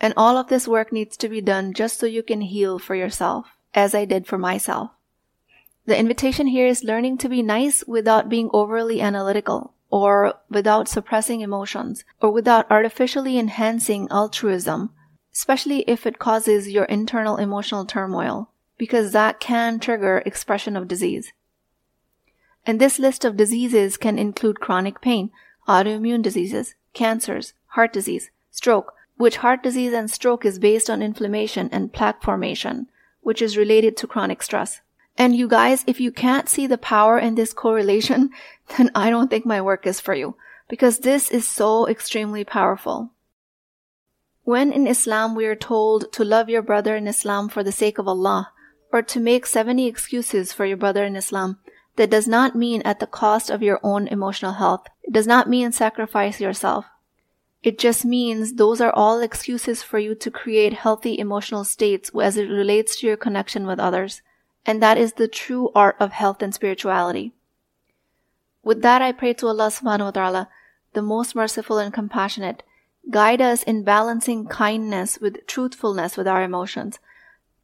And 0.00 0.14
all 0.16 0.36
of 0.36 0.48
this 0.48 0.68
work 0.68 0.92
needs 0.92 1.16
to 1.16 1.28
be 1.28 1.40
done 1.40 1.72
just 1.72 1.98
so 1.98 2.06
you 2.06 2.22
can 2.22 2.40
heal 2.42 2.78
for 2.78 2.94
yourself, 2.94 3.46
as 3.74 3.94
I 3.94 4.04
did 4.04 4.26
for 4.26 4.38
myself. 4.38 4.90
The 5.86 5.98
invitation 5.98 6.48
here 6.48 6.66
is 6.66 6.84
learning 6.84 7.18
to 7.18 7.28
be 7.28 7.42
nice 7.42 7.82
without 7.86 8.28
being 8.28 8.50
overly 8.52 9.00
analytical, 9.00 9.72
or 9.90 10.34
without 10.50 10.86
suppressing 10.86 11.40
emotions, 11.40 12.04
or 12.20 12.30
without 12.30 12.70
artificially 12.70 13.38
enhancing 13.38 14.06
altruism, 14.10 14.90
especially 15.32 15.80
if 15.88 16.06
it 16.06 16.18
causes 16.18 16.68
your 16.68 16.84
internal 16.84 17.38
emotional 17.38 17.86
turmoil, 17.86 18.50
because 18.76 19.12
that 19.12 19.40
can 19.40 19.80
trigger 19.80 20.22
expression 20.26 20.76
of 20.76 20.86
disease. 20.86 21.32
And 22.68 22.78
this 22.78 22.98
list 22.98 23.24
of 23.24 23.38
diseases 23.38 23.96
can 23.96 24.18
include 24.18 24.60
chronic 24.60 25.00
pain, 25.00 25.30
autoimmune 25.66 26.20
diseases, 26.20 26.74
cancers, 26.92 27.54
heart 27.68 27.94
disease, 27.94 28.30
stroke, 28.50 28.92
which 29.16 29.38
heart 29.38 29.62
disease 29.62 29.94
and 29.94 30.10
stroke 30.10 30.44
is 30.44 30.58
based 30.58 30.90
on 30.90 31.00
inflammation 31.00 31.70
and 31.72 31.94
plaque 31.94 32.22
formation, 32.22 32.86
which 33.22 33.40
is 33.40 33.56
related 33.56 33.96
to 33.96 34.06
chronic 34.06 34.42
stress. 34.42 34.82
And 35.16 35.34
you 35.34 35.48
guys, 35.48 35.82
if 35.86 35.98
you 35.98 36.12
can't 36.12 36.46
see 36.46 36.66
the 36.66 36.76
power 36.76 37.18
in 37.18 37.36
this 37.36 37.54
correlation, 37.54 38.28
then 38.76 38.90
I 38.94 39.08
don't 39.08 39.30
think 39.30 39.46
my 39.46 39.62
work 39.62 39.86
is 39.86 39.98
for 39.98 40.12
you, 40.12 40.36
because 40.68 40.98
this 40.98 41.30
is 41.30 41.48
so 41.48 41.88
extremely 41.88 42.44
powerful. 42.44 43.12
When 44.44 44.72
in 44.72 44.86
Islam 44.86 45.34
we 45.34 45.46
are 45.46 45.56
told 45.56 46.12
to 46.12 46.22
love 46.22 46.50
your 46.50 46.62
brother 46.62 46.94
in 46.96 47.08
Islam 47.08 47.48
for 47.48 47.64
the 47.64 47.72
sake 47.72 47.96
of 47.96 48.06
Allah, 48.06 48.52
or 48.92 49.00
to 49.00 49.20
make 49.20 49.46
70 49.46 49.86
excuses 49.86 50.52
for 50.52 50.66
your 50.66 50.76
brother 50.76 51.06
in 51.06 51.16
Islam, 51.16 51.58
that 51.98 52.10
does 52.10 52.28
not 52.28 52.54
mean 52.54 52.80
at 52.84 53.00
the 53.00 53.06
cost 53.08 53.50
of 53.50 53.60
your 53.60 53.80
own 53.82 54.06
emotional 54.06 54.52
health. 54.52 54.86
It 55.02 55.12
does 55.12 55.26
not 55.26 55.48
mean 55.48 55.72
sacrifice 55.72 56.40
yourself. 56.40 56.86
It 57.64 57.76
just 57.76 58.04
means 58.04 58.54
those 58.54 58.80
are 58.80 58.92
all 58.92 59.20
excuses 59.20 59.82
for 59.82 59.98
you 59.98 60.14
to 60.14 60.30
create 60.30 60.72
healthy 60.72 61.18
emotional 61.18 61.64
states 61.64 62.12
as 62.22 62.36
it 62.36 62.48
relates 62.48 63.00
to 63.00 63.08
your 63.08 63.16
connection 63.16 63.66
with 63.66 63.80
others. 63.80 64.22
And 64.64 64.80
that 64.80 64.96
is 64.96 65.14
the 65.14 65.26
true 65.26 65.72
art 65.74 65.96
of 65.98 66.12
health 66.12 66.40
and 66.40 66.54
spirituality. 66.54 67.32
With 68.62 68.82
that, 68.82 69.02
I 69.02 69.10
pray 69.10 69.32
to 69.34 69.48
Allah 69.48 69.68
subhanahu 69.68 70.04
wa 70.04 70.10
ta'ala, 70.12 70.48
the 70.92 71.02
most 71.02 71.34
merciful 71.34 71.78
and 71.78 71.92
compassionate, 71.92 72.62
guide 73.10 73.40
us 73.42 73.64
in 73.64 73.82
balancing 73.82 74.46
kindness 74.46 75.18
with 75.18 75.46
truthfulness 75.48 76.16
with 76.16 76.28
our 76.28 76.44
emotions. 76.44 77.00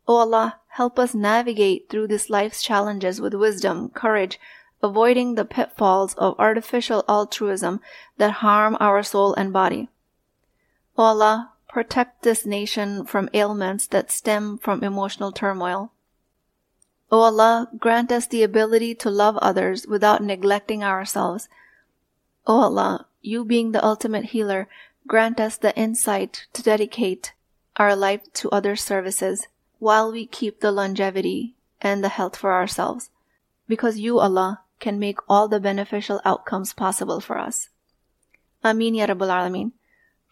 O 0.08 0.16
Allah, 0.16 0.58
help 0.74 0.98
us 0.98 1.14
navigate 1.14 1.88
through 1.88 2.08
this 2.08 2.28
life's 2.28 2.60
challenges 2.60 3.20
with 3.20 3.32
wisdom, 3.32 3.88
courage, 3.90 4.40
avoiding 4.82 5.36
the 5.36 5.44
pitfalls 5.44 6.14
of 6.14 6.34
artificial 6.36 7.04
altruism 7.08 7.80
that 8.16 8.42
harm 8.42 8.76
our 8.80 9.00
soul 9.00 9.32
and 9.34 9.52
body. 9.52 9.88
O 10.98 11.04
Allah, 11.04 11.52
protect 11.68 12.22
this 12.22 12.44
nation 12.44 13.06
from 13.06 13.28
ailments 13.32 13.86
that 13.86 14.10
stem 14.10 14.58
from 14.58 14.82
emotional 14.82 15.30
turmoil. 15.30 15.92
O 17.08 17.20
Allah, 17.20 17.68
grant 17.78 18.10
us 18.10 18.26
the 18.26 18.42
ability 18.42 18.96
to 18.96 19.10
love 19.10 19.36
others 19.36 19.86
without 19.86 20.24
neglecting 20.24 20.82
ourselves. 20.82 21.48
O 22.48 22.60
Allah, 22.60 23.06
you 23.22 23.44
being 23.44 23.70
the 23.70 23.84
ultimate 23.84 24.26
healer, 24.34 24.66
grant 25.06 25.38
us 25.38 25.56
the 25.56 25.76
insight 25.76 26.48
to 26.52 26.64
dedicate 26.64 27.32
our 27.76 27.94
life 27.94 28.22
to 28.32 28.50
other 28.50 28.74
services 28.74 29.46
while 29.84 30.10
we 30.10 30.24
keep 30.24 30.60
the 30.60 30.72
longevity 30.72 31.54
and 31.78 32.02
the 32.02 32.08
health 32.08 32.34
for 32.34 32.54
ourselves. 32.54 33.10
Because 33.68 33.98
you, 33.98 34.18
Allah, 34.18 34.62
can 34.80 34.98
make 34.98 35.18
all 35.28 35.46
the 35.46 35.60
beneficial 35.60 36.22
outcomes 36.24 36.72
possible 36.72 37.20
for 37.20 37.36
us. 37.36 37.68
Ameen 38.64 38.94
Ya 38.94 39.04
Rabbal 39.04 39.28
Alameen. 39.28 39.72